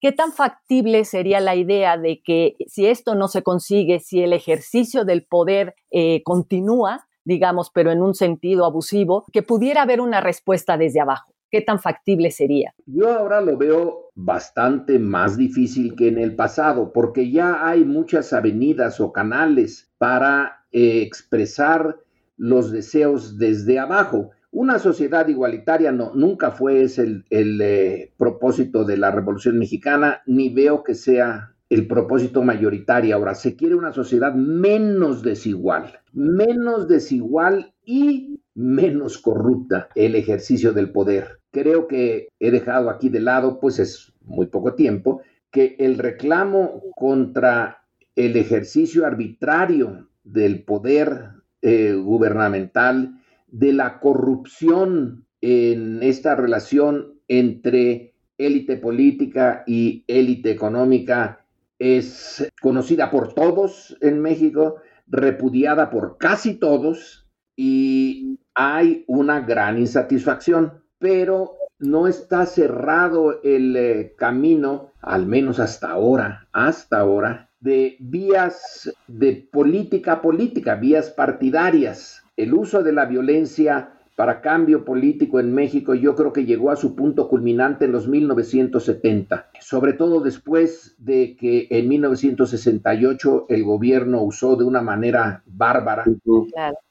¿Qué 0.00 0.10
tan 0.10 0.32
factible 0.32 1.04
sería 1.04 1.40
la 1.40 1.54
idea 1.54 1.96
de 1.96 2.20
que 2.22 2.56
si 2.66 2.86
esto 2.86 3.14
no 3.14 3.28
se 3.28 3.42
consigue, 3.42 4.00
si 4.00 4.22
el 4.22 4.32
ejercicio 4.32 5.04
del 5.04 5.24
poder 5.24 5.74
eh, 5.90 6.22
continúa, 6.24 7.06
digamos, 7.24 7.70
pero 7.70 7.92
en 7.92 8.02
un 8.02 8.14
sentido 8.14 8.64
abusivo, 8.64 9.26
que 9.32 9.42
pudiera 9.42 9.82
haber 9.82 10.00
una 10.00 10.20
respuesta 10.20 10.76
desde 10.76 11.00
abajo? 11.00 11.35
¿Qué 11.50 11.60
tan 11.60 11.78
factible 11.78 12.30
sería? 12.30 12.74
Yo 12.86 13.12
ahora 13.12 13.40
lo 13.40 13.56
veo 13.56 14.10
bastante 14.14 14.98
más 14.98 15.36
difícil 15.36 15.94
que 15.94 16.08
en 16.08 16.18
el 16.18 16.34
pasado, 16.34 16.92
porque 16.92 17.30
ya 17.30 17.68
hay 17.68 17.84
muchas 17.84 18.32
avenidas 18.32 19.00
o 19.00 19.12
canales 19.12 19.92
para 19.98 20.64
eh, 20.72 21.02
expresar 21.02 22.00
los 22.36 22.72
deseos 22.72 23.38
desde 23.38 23.78
abajo. 23.78 24.30
Una 24.50 24.78
sociedad 24.78 25.28
igualitaria 25.28 25.92
no, 25.92 26.14
nunca 26.14 26.50
fue 26.50 26.82
ese 26.82 27.22
el, 27.30 27.60
eh, 27.60 28.12
propósito 28.16 28.84
de 28.84 28.96
la 28.96 29.10
Revolución 29.10 29.58
Mexicana, 29.58 30.22
ni 30.26 30.48
veo 30.48 30.82
que 30.82 30.94
sea 30.94 31.52
el 31.68 31.86
propósito 31.86 32.42
mayoritario. 32.42 33.14
Ahora, 33.14 33.34
se 33.34 33.54
quiere 33.54 33.74
una 33.74 33.92
sociedad 33.92 34.34
menos 34.34 35.22
desigual, 35.22 36.00
menos 36.12 36.88
desigual 36.88 37.74
y 37.86 38.42
menos 38.54 39.16
corrupta 39.16 39.88
el 39.94 40.14
ejercicio 40.14 40.74
del 40.74 40.90
poder. 40.90 41.40
Creo 41.50 41.88
que 41.88 42.28
he 42.38 42.50
dejado 42.50 42.90
aquí 42.90 43.08
de 43.08 43.20
lado, 43.20 43.60
pues 43.60 43.78
es 43.78 44.12
muy 44.22 44.46
poco 44.46 44.74
tiempo, 44.74 45.22
que 45.50 45.76
el 45.78 45.96
reclamo 45.96 46.82
contra 46.94 47.84
el 48.14 48.36
ejercicio 48.36 49.06
arbitrario 49.06 50.08
del 50.24 50.64
poder 50.64 51.30
eh, 51.62 51.94
gubernamental, 51.94 53.22
de 53.46 53.72
la 53.72 54.00
corrupción 54.00 55.24
en 55.40 56.02
esta 56.02 56.34
relación 56.34 57.20
entre 57.28 58.14
élite 58.36 58.76
política 58.76 59.64
y 59.66 60.04
élite 60.08 60.50
económica 60.50 61.46
es 61.78 62.50
conocida 62.60 63.10
por 63.10 63.34
todos 63.34 63.96
en 64.00 64.20
México, 64.20 64.76
repudiada 65.06 65.90
por 65.90 66.16
casi 66.18 66.54
todos 66.54 67.25
y 67.56 68.38
hay 68.54 69.04
una 69.06 69.40
gran 69.40 69.78
insatisfacción, 69.78 70.84
pero 70.98 71.56
no 71.78 72.06
está 72.06 72.46
cerrado 72.46 73.42
el 73.42 73.76
eh, 73.76 74.14
camino, 74.16 74.92
al 75.00 75.26
menos 75.26 75.58
hasta 75.58 75.90
ahora, 75.90 76.48
hasta 76.52 77.00
ahora, 77.00 77.50
de 77.60 77.96
vías 77.98 78.92
de 79.06 79.48
política 79.50 80.22
política, 80.22 80.74
vías 80.76 81.10
partidarias. 81.10 82.22
El 82.36 82.54
uso 82.54 82.82
de 82.82 82.92
la 82.92 83.06
violencia 83.06 83.92
para 84.14 84.40
cambio 84.40 84.84
político 84.84 85.40
en 85.40 85.54
México 85.54 85.94
yo 85.94 86.14
creo 86.14 86.32
que 86.32 86.46
llegó 86.46 86.70
a 86.70 86.76
su 86.76 86.96
punto 86.96 87.28
culminante 87.28 87.84
en 87.84 87.92
los 87.92 88.08
1970, 88.08 89.45
sobre 89.60 89.92
todo 89.92 90.20
después 90.20 90.94
de 90.98 91.36
que 91.36 91.66
en 91.70 91.88
1968 91.88 93.46
el 93.48 93.64
gobierno 93.64 94.22
usó 94.22 94.56
de 94.56 94.64
una 94.64 94.82
manera 94.82 95.42
bárbara, 95.46 96.04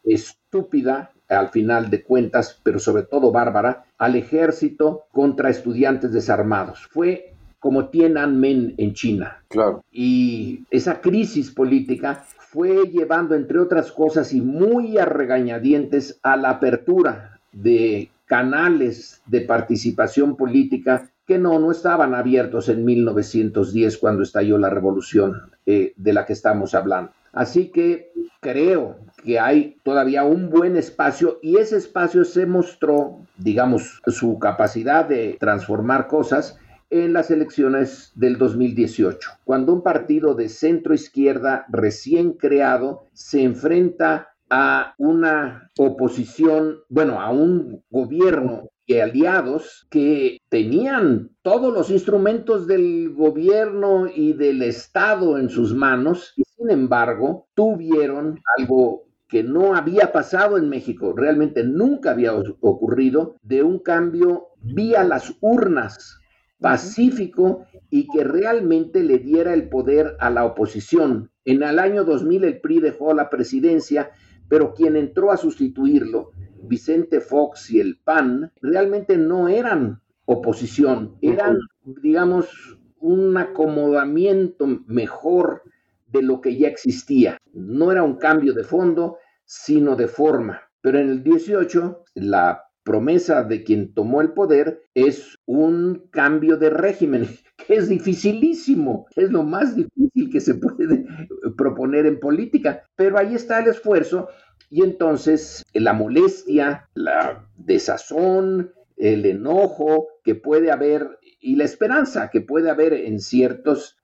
estúpida, 0.04 1.12
al 1.28 1.50
final 1.50 1.90
de 1.90 2.04
cuentas, 2.04 2.60
pero 2.64 2.80
sobre 2.80 3.04
todo 3.04 3.32
bárbara, 3.32 3.86
al 3.98 4.16
ejército 4.16 5.06
contra 5.12 5.50
estudiantes 5.50 6.12
desarmados. 6.12 6.88
Fue 6.92 7.34
como 7.60 7.90
Tiananmen 7.90 8.76
en 8.78 8.94
China. 8.94 9.44
Claro. 9.48 9.84
Y 9.92 10.66
esa 10.70 11.02
crisis 11.02 11.50
política 11.50 12.24
fue 12.38 12.90
llevando, 12.92 13.34
entre 13.34 13.60
otras 13.60 13.92
cosas, 13.92 14.34
y 14.34 14.42
muy 14.42 14.98
a 14.98 15.06
regañadientes, 15.06 16.20
a 16.22 16.38
la 16.38 16.52
apertura 16.52 17.40
de 17.52 18.12
canales 18.26 19.22
de 19.26 19.42
participación 19.42 20.36
política 20.36 21.10
que 21.26 21.38
no, 21.38 21.60
no 21.60 21.72
estaban 21.72 22.14
abiertos 22.14 22.70
en 22.70 22.86
1910 22.86 23.98
cuando 23.98 24.24
estalló 24.24 24.58
la 24.58 24.70
revolución 24.70 25.52
eh, 25.66 25.94
de 25.98 26.14
la 26.14 26.26
que 26.26 26.34
estamos 26.34 26.76
hablando. 26.76 27.12
Así 27.34 27.70
que 27.70 28.12
creo 28.40 28.98
que 29.24 29.40
hay 29.40 29.78
todavía 29.84 30.24
un 30.24 30.50
buen 30.50 30.78
espacio 30.78 31.40
y 31.42 31.58
ese 31.58 31.78
espacio 31.78 32.24
se 32.24 32.46
mostró, 32.46 33.20
digamos, 33.38 34.02
su 34.08 34.40
capacidad 34.40 35.06
de 35.06 35.36
transformar 35.40 36.08
cosas 36.08 36.58
en 36.90 37.14
las 37.14 37.32
elecciones 37.32 38.12
del 38.16 38.38
2018, 38.38 39.32
cuando 39.44 39.74
un 39.74 39.82
partido 39.82 40.36
de 40.36 40.48
centro 40.48 40.94
izquierda 40.94 41.66
recién 41.68 42.34
creado 42.34 43.08
se 43.14 43.44
enfrenta 43.44 44.30
a 44.50 44.94
una 44.98 45.72
oposición, 45.78 46.78
bueno, 46.88 47.20
a 47.20 47.32
un 47.32 47.84
gobierno 47.90 48.70
y 48.86 49.00
aliados 49.00 49.88
que 49.90 50.38
tenían 50.50 51.32
todos 51.42 51.74
los 51.74 51.90
instrumentos 51.90 52.68
del 52.68 53.14
gobierno 53.14 54.08
y 54.08 54.34
del 54.34 54.62
Estado 54.62 55.38
en 55.38 55.50
sus 55.50 55.74
manos 55.74 56.34
y 56.36 56.44
sin 56.56 56.70
embargo 56.70 57.48
tuvieron 57.56 58.40
algo 58.58 59.06
que 59.28 59.44
no 59.44 59.76
había 59.76 60.12
pasado 60.12 60.58
en 60.58 60.70
México, 60.70 61.14
realmente 61.16 61.64
nunca 61.64 62.12
había 62.12 62.34
ocurrido, 62.34 63.38
de 63.42 63.64
un 63.64 63.80
cambio 63.80 64.50
vía 64.62 65.04
las 65.04 65.34
urnas 65.42 66.20
pacífico 66.60 67.66
y 67.90 68.08
que 68.08 68.24
realmente 68.24 69.04
le 69.04 69.20
diera 69.20 69.54
el 69.54 69.70
poder 69.70 70.16
a 70.20 70.30
la 70.30 70.46
oposición. 70.46 71.32
En 71.44 71.64
el 71.64 71.80
año 71.80 72.04
2000 72.04 72.44
el 72.44 72.62
PRI 72.62 72.80
dejó 72.80 73.14
la 73.14 73.30
presidencia, 73.30 74.12
pero 74.48 74.74
quien 74.74 74.96
entró 74.96 75.32
a 75.32 75.38
sustituirlo, 75.38 76.32
Vicente 76.64 77.20
Fox 77.20 77.70
y 77.72 77.80
el 77.80 77.98
PAN, 78.04 78.52
realmente 78.62 79.18
no 79.18 79.48
eran 79.48 80.02
oposición, 80.26 81.18
eran, 81.22 81.60
digamos, 81.84 82.80
un 83.00 83.38
acomodamiento 83.38 84.66
mejor 84.88 85.62
de 86.08 86.24
lo 86.24 86.42
que 86.42 86.58
ya 86.58 86.68
existía. 86.68 87.38
No 87.54 87.92
era 87.92 88.04
un 88.04 88.16
cambio 88.16 88.54
de 88.54 88.64
fondo, 88.64 89.18
sino 89.46 89.96
de 89.96 90.08
forma. 90.08 90.62
Pero 90.82 91.00
en 91.00 91.10
el 91.10 91.24
18, 91.24 92.04
la 92.16 92.64
promesa 92.84 93.44
de 93.44 93.64
quien 93.64 93.94
tomó 93.94 94.22
el 94.22 94.32
poder 94.32 94.84
es 94.94 95.36
un 95.46 96.08
cambio 96.12 96.58
de 96.58 96.70
régimen, 96.70 97.28
que 97.68 97.76
es 97.76 97.90
dificilísimo, 97.90 99.08
es 99.16 99.32
lo 99.32 99.44
más 99.44 99.76
difícil 99.76 100.30
que 100.32 100.40
se 100.40 100.56
puede 100.56 101.06
proponer 101.58 102.06
en 102.06 102.20
política, 102.20 102.84
pero 102.96 103.18
ahí 103.18 103.36
está 103.36 103.60
el 103.60 103.68
esfuerzo 103.68 104.30
y 104.70 104.84
entonces 104.84 105.64
la 105.74 105.94
molestia, 105.94 106.90
la 106.94 107.48
desazón, 107.58 108.74
el 108.98 109.26
enojo 109.26 110.08
que 110.24 110.36
puede 110.36 110.72
haber 110.72 111.20
y 111.42 111.56
la 111.56 111.66
esperanza 111.66 112.30
que 112.32 112.42
puede 112.42 112.70
haber 112.70 112.94
en 112.94 113.20
ciertos 113.20 113.98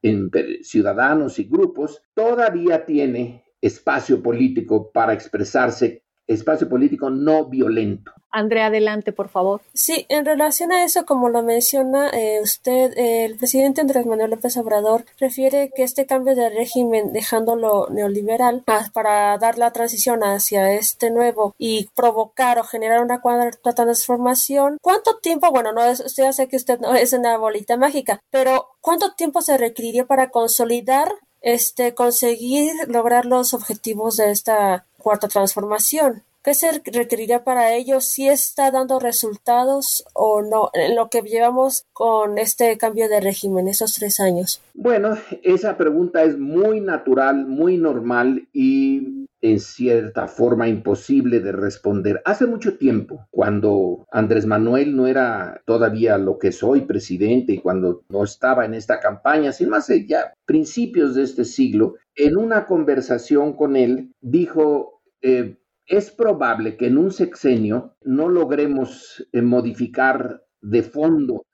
ciudadanos 0.61 1.39
y 1.39 1.45
grupos, 1.45 2.03
todavía 2.13 2.85
tiene 2.85 3.45
espacio 3.61 4.21
político 4.21 4.91
para 4.91 5.13
expresarse 5.13 6.03
espacio 6.31 6.67
político 6.67 7.09
no 7.09 7.45
violento. 7.45 8.11
Andrea, 8.31 8.67
adelante, 8.67 9.11
por 9.11 9.27
favor. 9.27 9.61
Sí, 9.73 10.05
en 10.07 10.25
relación 10.25 10.71
a 10.71 10.85
eso, 10.85 11.05
como 11.05 11.29
lo 11.29 11.43
menciona 11.43 12.09
eh, 12.09 12.39
usted, 12.41 12.97
eh, 12.97 13.25
el 13.25 13.35
presidente 13.37 13.81
Andrés 13.81 14.05
Manuel 14.05 14.31
López 14.31 14.55
Obrador 14.55 15.05
refiere 15.19 15.71
que 15.75 15.83
este 15.83 16.05
cambio 16.05 16.33
de 16.33 16.49
régimen, 16.49 17.11
dejándolo 17.11 17.87
neoliberal, 17.89 18.63
para 18.93 19.37
dar 19.37 19.57
la 19.57 19.71
transición 19.71 20.23
hacia 20.23 20.71
este 20.73 21.11
nuevo 21.11 21.53
y 21.57 21.89
provocar 21.93 22.57
o 22.59 22.63
generar 22.63 23.03
una 23.03 23.19
cuarta 23.19 23.73
transformación, 23.73 24.77
¿cuánto 24.81 25.17
tiempo? 25.17 25.51
Bueno, 25.51 25.73
no 25.73 25.83
es, 25.83 25.99
usted 25.99 26.23
ya 26.23 26.33
sé 26.33 26.47
que 26.47 26.55
usted 26.55 26.79
no 26.79 26.95
es 26.95 27.11
una 27.11 27.37
bolita 27.37 27.75
mágica, 27.75 28.21
pero 28.29 28.67
¿cuánto 28.79 29.13
tiempo 29.13 29.41
se 29.41 29.57
requeriría 29.57 30.05
para 30.05 30.29
consolidar 30.29 31.11
este, 31.41 31.95
conseguir 31.95 32.71
lograr 32.87 33.25
los 33.25 33.53
objetivos 33.53 34.17
de 34.17 34.29
esta 34.31 34.85
cuarta 35.01 35.27
transformación. 35.27 36.23
¿Qué 36.43 36.55
se 36.55 36.71
requeriría 36.71 37.43
para 37.43 37.75
ello? 37.75 37.99
¿Si 37.99 38.27
está 38.27 38.71
dando 38.71 38.99
resultados 38.99 40.03
o 40.13 40.41
no 40.41 40.71
en 40.73 40.95
lo 40.95 41.07
que 41.07 41.21
llevamos 41.21 41.85
con 41.93 42.39
este 42.39 42.77
cambio 42.79 43.07
de 43.09 43.19
régimen, 43.19 43.67
esos 43.67 43.93
tres 43.93 44.19
años? 44.19 44.59
Bueno, 44.73 45.15
esa 45.43 45.77
pregunta 45.77 46.23
es 46.23 46.39
muy 46.39 46.81
natural, 46.81 47.45
muy 47.45 47.77
normal 47.77 48.47
y 48.53 49.27
en 49.41 49.59
cierta 49.59 50.27
forma 50.27 50.67
imposible 50.67 51.41
de 51.41 51.51
responder. 51.51 52.23
Hace 52.25 52.47
mucho 52.47 52.75
tiempo, 52.77 53.27
cuando 53.29 54.07
Andrés 54.11 54.47
Manuel 54.47 54.95
no 54.95 55.05
era 55.05 55.61
todavía 55.65 56.17
lo 56.17 56.39
que 56.39 56.51
soy 56.51 56.81
presidente 56.81 57.53
y 57.53 57.57
cuando 57.59 58.03
no 58.09 58.23
estaba 58.23 58.65
en 58.65 58.73
esta 58.73 58.99
campaña, 58.99 59.51
sin 59.51 59.69
más 59.69 59.91
ya 60.07 60.33
principios 60.45 61.13
de 61.13 61.23
este 61.23 61.45
siglo, 61.45 61.95
en 62.15 62.35
una 62.35 62.65
conversación 62.65 63.53
con 63.53 63.75
él 63.75 64.11
dijo, 64.21 65.01
eh, 65.21 65.57
es 65.87 66.11
probable 66.11 66.77
que 66.77 66.87
en 66.87 66.97
un 66.97 67.11
sexenio 67.11 67.95
no 68.03 68.29
logremos 68.29 69.27
eh, 69.31 69.41
modificar 69.41 70.43
de 70.61 70.83
fondo 70.83 71.45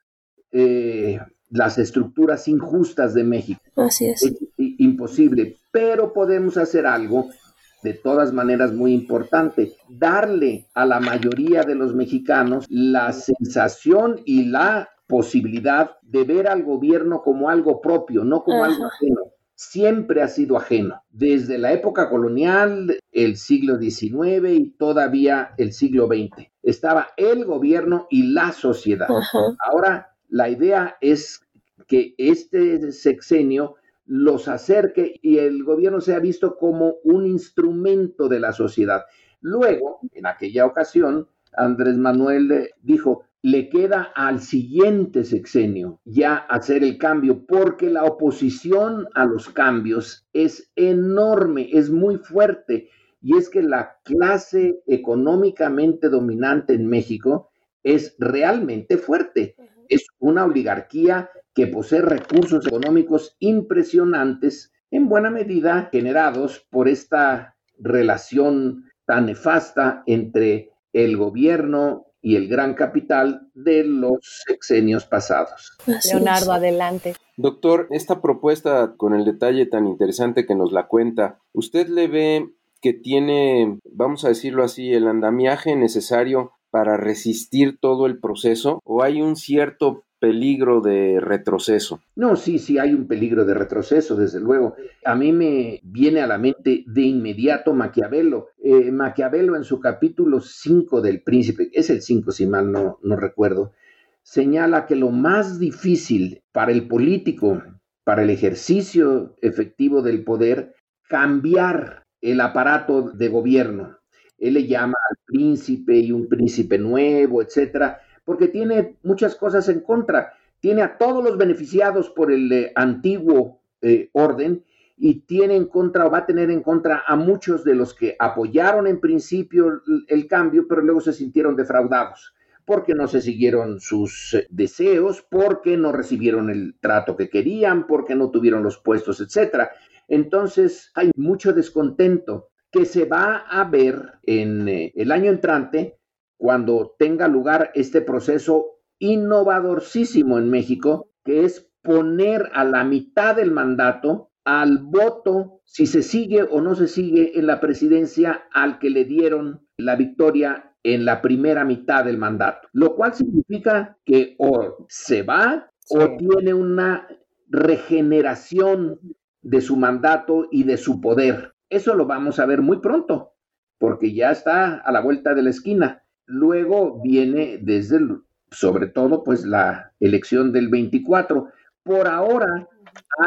eh, 0.52 1.20
las 1.50 1.78
estructuras 1.78 2.48
injustas 2.48 3.14
de 3.14 3.24
México. 3.24 3.62
Así 3.76 4.08
es. 4.08 4.24
es. 4.24 4.38
Imposible, 4.58 5.58
pero 5.72 6.14
podemos 6.14 6.58
hacer 6.58 6.86
algo 6.86 7.30
de 7.84 7.94
todas 7.94 8.34
maneras 8.34 8.74
muy 8.74 8.94
importante, 8.94 9.74
darle 9.88 10.68
a 10.74 10.86
la 10.86 11.00
mayoría 11.00 11.64
de 11.64 11.76
los 11.76 11.94
mexicanos 11.94 12.66
la 12.70 13.14
sensación 13.14 14.22
y 14.26 14.46
la 14.46 14.90
posibilidad 15.08 15.92
de 16.02 16.24
ver 16.24 16.48
al 16.48 16.64
gobierno 16.64 17.22
como 17.22 17.50
algo 17.50 17.80
propio, 17.80 18.24
no 18.24 18.44
como 18.44 18.66
algo 18.66 18.86
ajeno 18.86 19.37
siempre 19.58 20.22
ha 20.22 20.28
sido 20.28 20.56
ajeno, 20.56 21.02
desde 21.10 21.58
la 21.58 21.74
época 21.74 22.10
colonial, 22.12 23.00
el 23.12 23.38
siglo 23.38 23.80
XIX 23.80 24.52
y 24.52 24.70
todavía 24.78 25.56
el 25.58 25.74
siglo 25.74 26.06
XX. 26.06 26.48
Estaba 26.62 27.08
el 27.18 27.44
gobierno 27.44 28.06
y 28.12 28.34
la 28.34 28.52
sociedad. 28.52 29.08
Ahora, 29.60 30.16
la 30.30 30.50
idea 30.50 30.98
es 31.02 31.42
que 31.88 32.14
este 32.20 32.92
sexenio 32.92 33.76
los 34.06 34.48
acerque 34.48 35.16
y 35.24 35.40
el 35.40 35.64
gobierno 35.64 36.02
sea 36.02 36.20
visto 36.20 36.56
como 36.56 36.98
un 37.04 37.26
instrumento 37.26 38.30
de 38.30 38.40
la 38.40 38.54
sociedad. 38.54 39.06
Luego, 39.42 40.02
en 40.14 40.28
aquella 40.28 40.68
ocasión, 40.68 41.30
Andrés 41.54 41.98
Manuel 41.98 42.70
dijo, 42.84 43.24
le 43.48 43.70
queda 43.70 44.12
al 44.14 44.42
siguiente 44.42 45.24
sexenio 45.24 46.02
ya 46.04 46.36
hacer 46.36 46.84
el 46.84 46.98
cambio, 46.98 47.46
porque 47.46 47.90
la 47.90 48.04
oposición 48.04 49.08
a 49.14 49.24
los 49.24 49.48
cambios 49.48 50.28
es 50.34 50.70
enorme, 50.76 51.70
es 51.72 51.90
muy 51.90 52.18
fuerte. 52.18 52.90
y 53.22 53.38
es 53.38 53.50
que 53.50 53.62
la 53.64 54.00
clase 54.04 54.82
económicamente 54.86 56.10
dominante 56.10 56.74
en 56.74 56.88
México 56.88 57.50
es 57.84 58.16
realmente 58.20 58.98
fuerte. 58.98 59.56
Es 59.88 60.06
una 60.20 60.44
oligarquía 60.44 61.30
que 61.56 61.68
posee 61.68 62.02
recursos 62.02 62.68
económicos 62.68 63.38
impresionantes, 63.40 64.74
en 64.92 65.08
buena 65.08 65.32
medida 65.32 65.88
generados 65.92 66.68
por 66.70 66.90
esta 66.90 67.56
relación 67.80 68.84
tan 69.06 69.26
nefasta 69.28 70.04
entre 70.06 70.72
el 70.92 71.16
gobierno 71.16 72.07
y 72.28 72.36
el 72.36 72.50
gran 72.50 72.74
capital 72.74 73.48
de 73.54 73.86
los 73.86 74.18
sexenios 74.46 75.06
pasados. 75.06 75.78
Leonardo, 76.12 76.52
adelante. 76.52 77.16
Doctor, 77.38 77.88
esta 77.90 78.22
propuesta 78.22 78.96
con 78.98 79.14
el 79.14 79.24
detalle 79.24 79.66
tan 79.66 79.88
interesante 79.88 80.46
que 80.46 80.54
nos 80.54 80.74
la 80.74 80.88
cuenta, 80.88 81.40
¿usted 81.54 81.88
le 81.88 82.10
ve 82.10 82.50
que 82.82 82.92
tiene, 82.92 83.80
vamos 83.90 84.26
a 84.26 84.28
decirlo 84.28 84.66
así, 84.66 84.92
el 84.92 85.08
andamiaje 85.08 85.78
necesario 85.78 86.52
para 86.70 86.98
resistir 86.98 87.78
todo 87.80 88.06
el 88.06 88.20
proceso 88.20 88.82
o 88.84 89.04
hay 89.04 89.22
un 89.22 89.38
cierto 89.38 90.04
peligro 90.20 90.82
de 90.82 91.20
retroceso. 91.20 92.02
No, 92.16 92.36
sí, 92.36 92.60
sí, 92.60 92.80
hay 92.80 92.94
un 92.94 93.08
peligro 93.08 93.46
de 93.46 93.54
retroceso, 93.54 94.16
desde 94.16 94.40
luego. 94.40 94.76
A 95.06 95.16
mí 95.16 95.32
me 95.32 95.80
viene 95.84 96.22
a 96.22 96.28
la 96.28 96.38
mente 96.38 96.84
de 96.88 97.02
inmediato 97.02 97.74
Maquiavelo. 97.74 98.50
Eh, 98.64 98.92
Maquiavelo 98.92 99.56
en 99.56 99.64
su 99.64 99.80
capítulo 99.80 100.40
5 100.40 101.02
del 101.02 101.22
príncipe, 101.22 101.70
es 101.72 101.90
el 101.90 102.02
5 102.02 102.32
si 102.32 102.48
mal 102.48 102.72
no, 102.72 103.00
no 103.04 103.16
recuerdo, 103.16 103.74
señala 104.24 104.86
que 104.86 104.96
lo 104.96 105.12
más 105.12 105.60
difícil 105.60 106.42
para 106.52 106.72
el 106.72 106.88
político, 106.88 107.62
para 108.04 108.24
el 108.24 108.30
ejercicio 108.30 109.36
efectivo 109.42 110.02
del 110.02 110.24
poder, 110.24 110.74
cambiar 111.08 112.04
el 112.22 112.42
aparato 112.42 113.12
de 113.12 113.30
gobierno. 113.30 113.98
Él 114.40 114.56
le 114.56 114.68
llama 114.68 114.98
al 115.10 115.18
príncipe 115.26 115.98
y 115.98 116.12
un 116.12 116.28
príncipe 116.28 116.78
nuevo, 116.78 117.42
etcétera 117.42 118.02
porque 118.28 118.50
tiene 118.50 118.98
muchas 119.04 119.36
cosas 119.36 119.70
en 119.70 119.80
contra. 119.80 120.34
Tiene 120.60 120.82
a 120.82 120.98
todos 120.98 121.24
los 121.24 121.38
beneficiados 121.38 122.10
por 122.10 122.30
el 122.30 122.52
eh, 122.52 122.74
antiguo 122.76 123.62
eh, 123.82 124.10
orden 124.12 124.66
y 124.98 125.22
tiene 125.22 125.56
en 125.56 125.68
contra 125.68 126.06
o 126.06 126.12
va 126.12 126.18
a 126.18 126.26
tener 126.26 126.52
en 126.52 126.62
contra 126.62 127.06
a 127.08 127.16
muchos 127.16 127.64
de 127.64 127.74
los 127.74 127.94
que 127.94 128.18
apoyaron 128.20 128.86
en 128.86 129.00
principio 129.00 129.82
el, 130.10 130.28
cambio, 130.28 130.68
pero 130.68 130.82
luego 130.82 131.00
se 131.00 131.14
sintieron 131.14 131.56
defraudados 131.56 132.34
porque 132.66 132.94
no 132.94 133.08
se 133.08 133.22
siguieron 133.22 133.80
sus 133.80 134.34
eh, 134.34 134.46
deseos, 134.50 135.26
porque 135.30 135.78
no 135.78 135.94
recibieron 135.94 136.50
el 136.50 136.76
trato 136.82 137.16
que 137.16 137.30
querían, 137.30 137.88
porque 137.88 138.14
no 138.14 138.30
tuvieron 138.30 138.62
los 138.62 138.78
puestos, 138.78 139.22
etcétera. 139.22 139.72
Entonces 140.10 140.92
hay 140.96 141.12
mucho 141.16 141.54
descontento 141.54 142.50
que 142.72 142.84
se 142.84 143.06
va 143.06 143.46
a 143.50 143.64
ver 143.64 144.20
en 144.24 144.68
el 144.68 145.12
año 145.14 145.32
entrante 145.32 145.98
cuando 146.38 146.96
tenga 146.98 147.28
lugar 147.28 147.72
este 147.74 148.02
proceso 148.02 148.78
innovadorcísimo 149.00 150.38
en 150.38 150.50
México, 150.50 151.12
que 151.24 151.46
es 151.46 151.70
poner 151.82 152.50
a 152.54 152.64
la 152.64 152.84
mitad 152.84 153.36
del 153.36 153.52
mandato 153.52 154.32
al 154.44 154.78
voto 154.78 155.62
si 155.66 155.86
se 155.86 156.02
sigue 156.02 156.44
o 156.44 156.62
no 156.62 156.76
se 156.76 156.88
sigue 156.88 157.38
en 157.38 157.48
la 157.48 157.60
presidencia 157.60 158.46
al 158.54 158.80
que 158.80 158.90
le 158.90 159.04
dieron 159.04 159.68
la 159.78 159.96
victoria 159.96 160.74
en 160.84 161.04
la 161.04 161.22
primera 161.22 161.66
mitad 161.66 162.06
del 162.06 162.18
mandato, 162.18 162.68
lo 162.72 162.96
cual 162.96 163.14
significa 163.14 163.98
que 164.06 164.36
o 164.40 164.86
se 164.88 165.24
va 165.24 165.70
o 165.90 166.18
tiene 166.18 166.54
una 166.54 167.08
regeneración 167.50 169.00
de 169.42 169.62
su 169.62 169.76
mandato 169.76 170.48
y 170.52 170.64
de 170.64 170.78
su 170.78 171.02
poder. 171.02 171.54
Eso 171.70 171.96
lo 171.96 172.06
vamos 172.06 172.40
a 172.40 172.46
ver 172.46 172.62
muy 172.62 172.80
pronto, 172.80 173.34
porque 173.80 174.14
ya 174.14 174.32
está 174.32 174.76
a 174.76 174.92
la 174.92 175.02
vuelta 175.02 175.34
de 175.34 175.44
la 175.44 175.50
esquina. 175.50 176.04
Luego 176.28 177.02
viene 177.02 177.58
desde, 177.62 178.00
sobre 178.52 178.88
todo, 178.88 179.24
pues 179.24 179.46
la 179.46 179.94
elección 180.00 180.52
del 180.52 180.68
24. 180.68 181.48
Por 181.84 182.08
ahora 182.08 182.68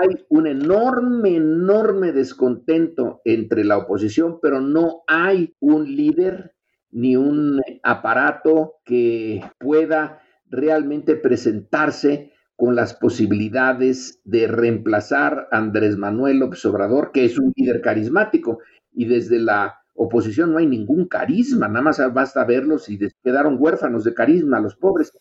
hay 0.00 0.24
un 0.28 0.46
enorme, 0.46 1.36
enorme 1.36 2.12
descontento 2.12 3.22
entre 3.24 3.64
la 3.64 3.78
oposición, 3.78 4.38
pero 4.40 4.60
no 4.60 5.02
hay 5.06 5.54
un 5.60 5.84
líder 5.84 6.54
ni 6.90 7.16
un 7.16 7.60
aparato 7.82 8.74
que 8.84 9.42
pueda 9.58 10.20
realmente 10.46 11.16
presentarse 11.16 12.32
con 12.56 12.74
las 12.74 12.92
posibilidades 12.92 14.20
de 14.24 14.46
reemplazar 14.46 15.48
a 15.50 15.56
Andrés 15.56 15.96
Manuel 15.96 16.40
López 16.40 16.62
Obrador, 16.66 17.12
que 17.12 17.24
es 17.24 17.38
un 17.38 17.52
líder 17.56 17.80
carismático. 17.80 18.58
Y 18.92 19.06
desde 19.06 19.38
la 19.38 19.79
oposición 20.02 20.52
no 20.52 20.58
hay 20.58 20.66
ningún 20.66 21.06
carisma, 21.06 21.68
nada 21.68 21.82
más 21.82 22.14
basta 22.14 22.44
verlos 22.44 22.88
y 22.88 22.98
quedaron 23.22 23.56
huérfanos 23.58 24.02
de 24.02 24.14
carisma 24.14 24.58
los 24.58 24.74
pobres. 24.76 25.12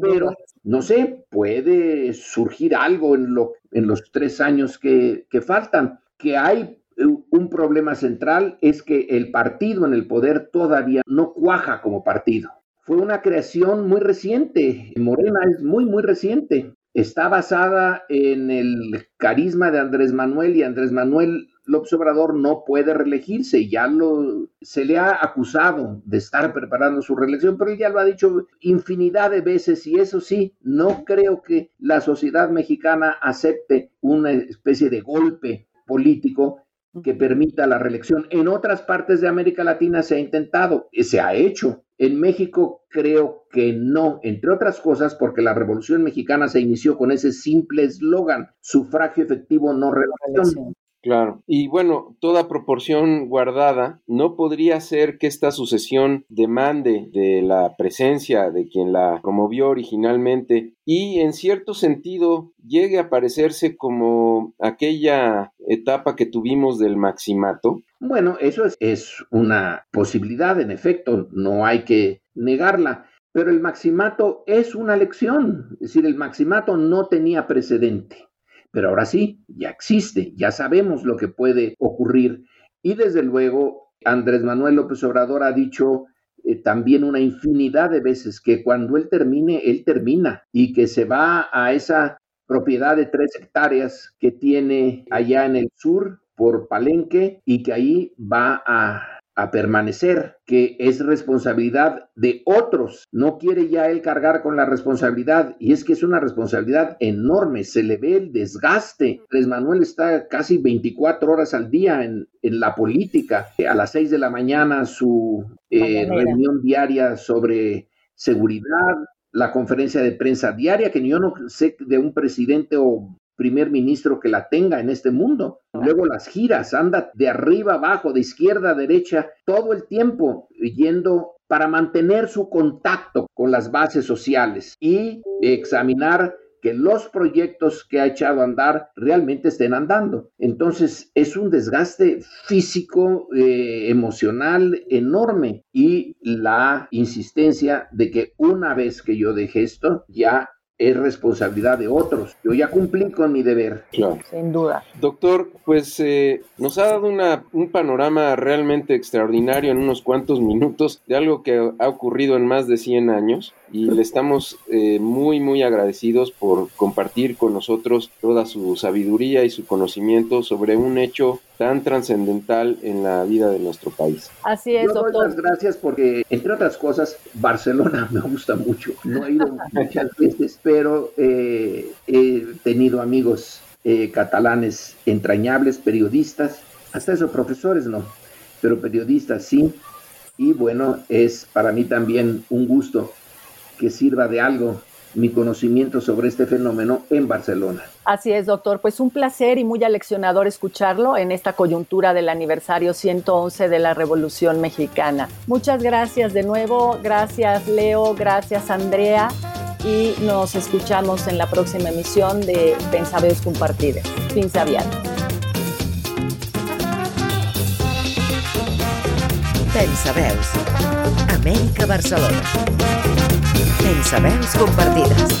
Pero, 0.00 0.32
no 0.62 0.80
sé, 0.80 1.24
puede 1.28 2.12
surgir 2.12 2.76
algo 2.76 3.16
en, 3.16 3.34
lo, 3.34 3.54
en 3.72 3.88
los 3.88 4.12
tres 4.12 4.40
años 4.40 4.78
que, 4.78 5.26
que 5.28 5.40
faltan, 5.40 5.98
que 6.18 6.36
hay 6.36 6.78
un 6.96 7.48
problema 7.48 7.96
central 7.96 8.58
es 8.60 8.84
que 8.84 9.06
el 9.10 9.32
partido 9.32 9.86
en 9.86 9.94
el 9.94 10.06
poder 10.06 10.50
todavía 10.52 11.02
no 11.06 11.32
cuaja 11.32 11.80
como 11.80 12.04
partido. 12.04 12.50
Fue 12.82 12.98
una 12.98 13.22
creación 13.22 13.88
muy 13.88 14.00
reciente. 14.00 14.92
Morena 14.96 15.40
es 15.50 15.62
muy, 15.64 15.84
muy 15.84 16.02
reciente. 16.02 16.74
Está 16.94 17.28
basada 17.28 18.04
en 18.08 18.50
el 18.50 19.06
carisma 19.16 19.70
de 19.72 19.80
Andrés 19.80 20.12
Manuel 20.12 20.54
y 20.54 20.62
Andrés 20.62 20.92
Manuel 20.92 21.48
López 21.64 21.92
Obrador 21.92 22.34
no 22.34 22.64
puede 22.66 22.92
reelegirse, 22.94 23.68
ya 23.68 23.86
lo 23.86 24.48
se 24.60 24.84
le 24.84 24.98
ha 24.98 25.18
acusado 25.22 26.02
de 26.04 26.18
estar 26.18 26.52
preparando 26.52 27.02
su 27.02 27.14
reelección, 27.14 27.56
pero 27.56 27.70
él 27.70 27.78
ya 27.78 27.88
lo 27.88 28.00
ha 28.00 28.04
dicho 28.04 28.46
infinidad 28.60 29.30
de 29.30 29.40
veces 29.40 29.86
y 29.86 29.98
eso 29.98 30.20
sí, 30.20 30.54
no 30.60 31.04
creo 31.04 31.42
que 31.42 31.70
la 31.78 32.00
sociedad 32.00 32.50
mexicana 32.50 33.16
acepte 33.20 33.90
una 34.00 34.32
especie 34.32 34.90
de 34.90 35.00
golpe 35.00 35.68
político 35.86 36.62
que 37.02 37.14
permita 37.14 37.66
la 37.66 37.78
reelección. 37.78 38.26
En 38.30 38.48
otras 38.48 38.82
partes 38.82 39.20
de 39.20 39.28
América 39.28 39.64
Latina 39.64 40.02
se 40.02 40.16
ha 40.16 40.18
intentado, 40.18 40.88
se 40.92 41.20
ha 41.20 41.34
hecho. 41.34 41.84
En 41.96 42.18
México 42.18 42.84
creo 42.88 43.44
que 43.50 43.72
no, 43.72 44.18
entre 44.22 44.50
otras 44.50 44.80
cosas 44.80 45.14
porque 45.14 45.40
la 45.40 45.54
Revolución 45.54 46.02
Mexicana 46.02 46.48
se 46.48 46.60
inició 46.60 46.98
con 46.98 47.12
ese 47.12 47.32
simple 47.32 47.84
eslogan, 47.84 48.50
sufragio 48.60 49.24
efectivo, 49.24 49.72
no 49.72 49.92
reelección. 49.92 50.74
Claro. 51.02 51.42
Y 51.48 51.66
bueno, 51.66 52.16
toda 52.20 52.48
proporción 52.48 53.28
guardada, 53.28 54.00
no 54.06 54.36
podría 54.36 54.80
ser 54.80 55.18
que 55.18 55.26
esta 55.26 55.50
sucesión 55.50 56.24
demande 56.28 57.08
de 57.12 57.42
la 57.42 57.74
presencia 57.76 58.50
de 58.50 58.68
quien 58.68 58.92
la 58.92 59.20
promovió 59.20 59.68
originalmente 59.68 60.74
y 60.84 61.18
en 61.18 61.32
cierto 61.32 61.74
sentido 61.74 62.52
llegue 62.64 63.00
a 63.00 63.10
parecerse 63.10 63.76
como 63.76 64.54
aquella 64.60 65.52
etapa 65.66 66.14
que 66.14 66.26
tuvimos 66.26 66.78
del 66.78 66.96
maximato. 66.96 67.80
Bueno, 67.98 68.36
eso 68.40 68.64
es, 68.64 68.76
es 68.78 69.24
una 69.30 69.86
posibilidad, 69.90 70.60
en 70.60 70.70
efecto, 70.70 71.28
no 71.32 71.66
hay 71.66 71.84
que 71.84 72.22
negarla. 72.34 73.06
Pero 73.32 73.50
el 73.50 73.60
maximato 73.60 74.44
es 74.46 74.74
una 74.74 74.94
lección, 74.94 75.68
es 75.74 75.94
decir, 75.94 76.04
el 76.04 76.16
maximato 76.16 76.76
no 76.76 77.06
tenía 77.06 77.46
precedente 77.46 78.28
pero 78.72 78.88
ahora 78.88 79.04
sí, 79.04 79.44
ya 79.46 79.70
existe, 79.70 80.32
ya 80.34 80.50
sabemos 80.50 81.04
lo 81.04 81.16
que 81.16 81.28
puede 81.28 81.76
ocurrir. 81.78 82.44
Y 82.82 82.94
desde 82.94 83.22
luego, 83.22 83.92
Andrés 84.04 84.42
Manuel 84.42 84.74
López 84.76 85.04
Obrador 85.04 85.44
ha 85.44 85.52
dicho 85.52 86.06
eh, 86.42 86.56
también 86.56 87.04
una 87.04 87.20
infinidad 87.20 87.90
de 87.90 88.00
veces 88.00 88.40
que 88.40 88.64
cuando 88.64 88.96
él 88.96 89.08
termine, 89.08 89.58
él 89.58 89.84
termina 89.84 90.42
y 90.52 90.72
que 90.72 90.86
se 90.86 91.04
va 91.04 91.48
a 91.52 91.72
esa 91.72 92.18
propiedad 92.46 92.96
de 92.96 93.06
tres 93.06 93.30
hectáreas 93.38 94.16
que 94.18 94.32
tiene 94.32 95.04
allá 95.10 95.46
en 95.46 95.56
el 95.56 95.70
sur 95.76 96.20
por 96.34 96.66
Palenque 96.66 97.40
y 97.44 97.62
que 97.62 97.72
ahí 97.72 98.14
va 98.18 98.62
a 98.66 99.20
a 99.34 99.50
permanecer, 99.50 100.36
que 100.44 100.76
es 100.78 101.04
responsabilidad 101.04 102.10
de 102.14 102.42
otros. 102.44 103.04
No 103.12 103.38
quiere 103.38 103.68
ya 103.68 103.88
él 103.88 104.02
cargar 104.02 104.42
con 104.42 104.56
la 104.56 104.66
responsabilidad 104.66 105.56
y 105.58 105.72
es 105.72 105.84
que 105.84 105.94
es 105.94 106.02
una 106.02 106.20
responsabilidad 106.20 106.96
enorme, 107.00 107.64
se 107.64 107.82
le 107.82 107.96
ve 107.96 108.16
el 108.16 108.32
desgaste. 108.32 109.22
Les 109.30 109.46
Manuel 109.46 109.82
está 109.82 110.28
casi 110.28 110.58
24 110.58 111.32
horas 111.32 111.54
al 111.54 111.70
día 111.70 112.04
en, 112.04 112.28
la 112.42 112.74
política. 112.74 113.48
A 113.68 113.74
las 113.74 113.92
6 113.92 114.10
de 114.10 114.18
la 114.18 114.28
mañana 114.28 114.84
su 114.84 115.44
eh, 115.70 116.06
reunión 116.08 116.60
diaria 116.60 117.16
sobre 117.16 117.88
seguridad, 118.14 118.96
la 119.32 119.50
conferencia 119.52 120.02
de 120.02 120.12
prensa 120.12 120.52
diaria, 120.52 120.90
que 120.90 121.06
yo 121.06 121.18
no 121.18 121.34
sé 121.48 121.76
de 121.80 121.98
un 121.98 122.12
presidente 122.12 122.76
o 122.76 123.16
primer 123.42 123.70
ministro 123.70 124.20
que 124.20 124.28
la 124.28 124.48
tenga 124.48 124.78
en 124.78 124.88
este 124.88 125.10
mundo. 125.10 125.62
Luego 125.72 126.06
las 126.06 126.28
giras, 126.28 126.74
anda 126.74 127.10
de 127.14 127.28
arriba 127.28 127.74
abajo, 127.74 128.12
de 128.12 128.20
izquierda 128.20 128.70
a 128.70 128.74
derecha, 128.74 129.30
todo 129.44 129.72
el 129.72 129.88
tiempo 129.88 130.46
yendo 130.76 131.32
para 131.48 131.66
mantener 131.66 132.28
su 132.28 132.48
contacto 132.48 133.26
con 133.34 133.50
las 133.50 133.72
bases 133.72 134.04
sociales 134.04 134.76
y 134.78 135.22
examinar 135.40 136.36
que 136.62 136.72
los 136.72 137.08
proyectos 137.08 137.84
que 137.84 137.98
ha 137.98 138.06
echado 138.06 138.40
a 138.40 138.44
andar 138.44 138.90
realmente 138.94 139.48
estén 139.48 139.74
andando. 139.74 140.30
Entonces 140.38 141.10
es 141.16 141.36
un 141.36 141.50
desgaste 141.50 142.20
físico, 142.44 143.26
eh, 143.34 143.90
emocional 143.90 144.84
enorme 144.88 145.64
y 145.72 146.16
la 146.20 146.86
insistencia 146.92 147.88
de 147.90 148.12
que 148.12 148.32
una 148.36 148.74
vez 148.74 149.02
que 149.02 149.16
yo 149.18 149.34
deje 149.34 149.64
esto, 149.64 150.04
ya 150.06 150.48
es 150.78 150.96
responsabilidad 150.96 151.78
de 151.78 151.88
otros. 151.88 152.36
Yo 152.42 152.52
ya 152.52 152.68
cumplí 152.68 153.10
con 153.12 153.32
mi 153.32 153.42
deber. 153.42 153.84
Claro. 153.92 154.18
Sin 154.30 154.52
duda. 154.52 154.84
Doctor, 155.00 155.50
pues 155.64 155.98
eh, 156.00 156.42
nos 156.58 156.78
ha 156.78 156.86
dado 156.86 157.06
una, 157.06 157.44
un 157.52 157.70
panorama 157.70 158.36
realmente 158.36 158.94
extraordinario 158.94 159.70
en 159.70 159.78
unos 159.78 160.02
cuantos 160.02 160.40
minutos 160.40 161.02
de 161.06 161.16
algo 161.16 161.42
que 161.42 161.72
ha 161.78 161.88
ocurrido 161.88 162.36
en 162.36 162.46
más 162.46 162.66
de 162.66 162.76
100 162.76 163.10
años 163.10 163.54
y 163.72 163.86
le 163.86 164.02
estamos 164.02 164.58
eh, 164.68 164.98
muy, 165.00 165.40
muy 165.40 165.62
agradecidos 165.62 166.30
por 166.30 166.68
compartir 166.76 167.36
con 167.38 167.54
nosotros 167.54 168.10
toda 168.20 168.44
su 168.44 168.76
sabiduría 168.76 169.44
y 169.44 169.50
su 169.50 169.64
conocimiento 169.64 170.42
sobre 170.42 170.76
un 170.76 170.98
hecho 170.98 171.40
tan 171.56 171.82
trascendental 171.82 172.78
en 172.82 173.02
la 173.02 173.24
vida 173.24 173.48
de 173.48 173.58
nuestro 173.58 173.90
país. 173.90 174.30
Así 174.42 174.76
es, 174.76 174.88
Yo 174.88 174.92
doy 174.92 175.12
doctor. 175.12 175.26
las 175.26 175.36
gracias 175.36 175.76
porque, 175.78 176.22
entre 176.28 176.52
otras 176.52 176.76
cosas, 176.76 177.16
Barcelona 177.34 178.08
me 178.12 178.20
gusta 178.20 178.56
mucho. 178.56 178.92
No 179.04 179.24
he 179.26 179.32
ido 179.32 179.56
muchas 179.72 180.10
veces, 180.18 180.58
pero 180.62 181.12
eh, 181.16 181.90
he 182.06 182.44
tenido 182.62 183.00
amigos 183.00 183.62
eh, 183.84 184.10
catalanes 184.10 184.96
entrañables, 185.06 185.78
periodistas, 185.78 186.60
hasta 186.92 187.14
eso 187.14 187.32
profesores 187.32 187.86
no, 187.86 188.04
pero 188.60 188.80
periodistas 188.80 189.46
sí. 189.46 189.72
Y 190.36 190.52
bueno, 190.52 190.98
es 191.08 191.46
para 191.52 191.72
mí 191.72 191.84
también 191.84 192.44
un 192.50 192.66
gusto 192.66 193.12
que 193.82 193.90
sirva 193.90 194.28
de 194.28 194.40
algo 194.40 194.80
mi 195.14 195.30
conocimiento 195.30 196.00
sobre 196.00 196.28
este 196.28 196.46
fenómeno 196.46 197.02
en 197.10 197.26
Barcelona. 197.26 197.82
Así 198.04 198.32
es, 198.32 198.46
doctor. 198.46 198.80
Pues 198.80 199.00
un 199.00 199.10
placer 199.10 199.58
y 199.58 199.64
muy 199.64 199.82
aleccionador 199.82 200.46
escucharlo 200.46 201.16
en 201.16 201.32
esta 201.32 201.54
coyuntura 201.54 202.14
del 202.14 202.28
aniversario 202.28 202.94
111 202.94 203.68
de 203.68 203.78
la 203.80 203.92
Revolución 203.92 204.60
Mexicana. 204.60 205.28
Muchas 205.48 205.82
gracias 205.82 206.32
de 206.32 206.44
nuevo. 206.44 207.00
Gracias, 207.02 207.66
Leo. 207.66 208.14
Gracias, 208.14 208.70
Andrea. 208.70 209.30
Y 209.84 210.14
nos 210.22 210.54
escuchamos 210.54 211.26
en 211.26 211.38
la 211.38 211.50
próxima 211.50 211.90
emisión 211.90 212.40
de 212.40 212.76
Pensabeos 212.92 213.42
Compartidos. 213.42 214.04
Fins 214.32 214.54
aviat. 214.54 214.86
Pensaveus. 219.74 220.46
Amèrica 221.34 221.84
Barcelona. 221.84 223.21
Pensaveus 223.78 224.54
compartides. 224.54 225.40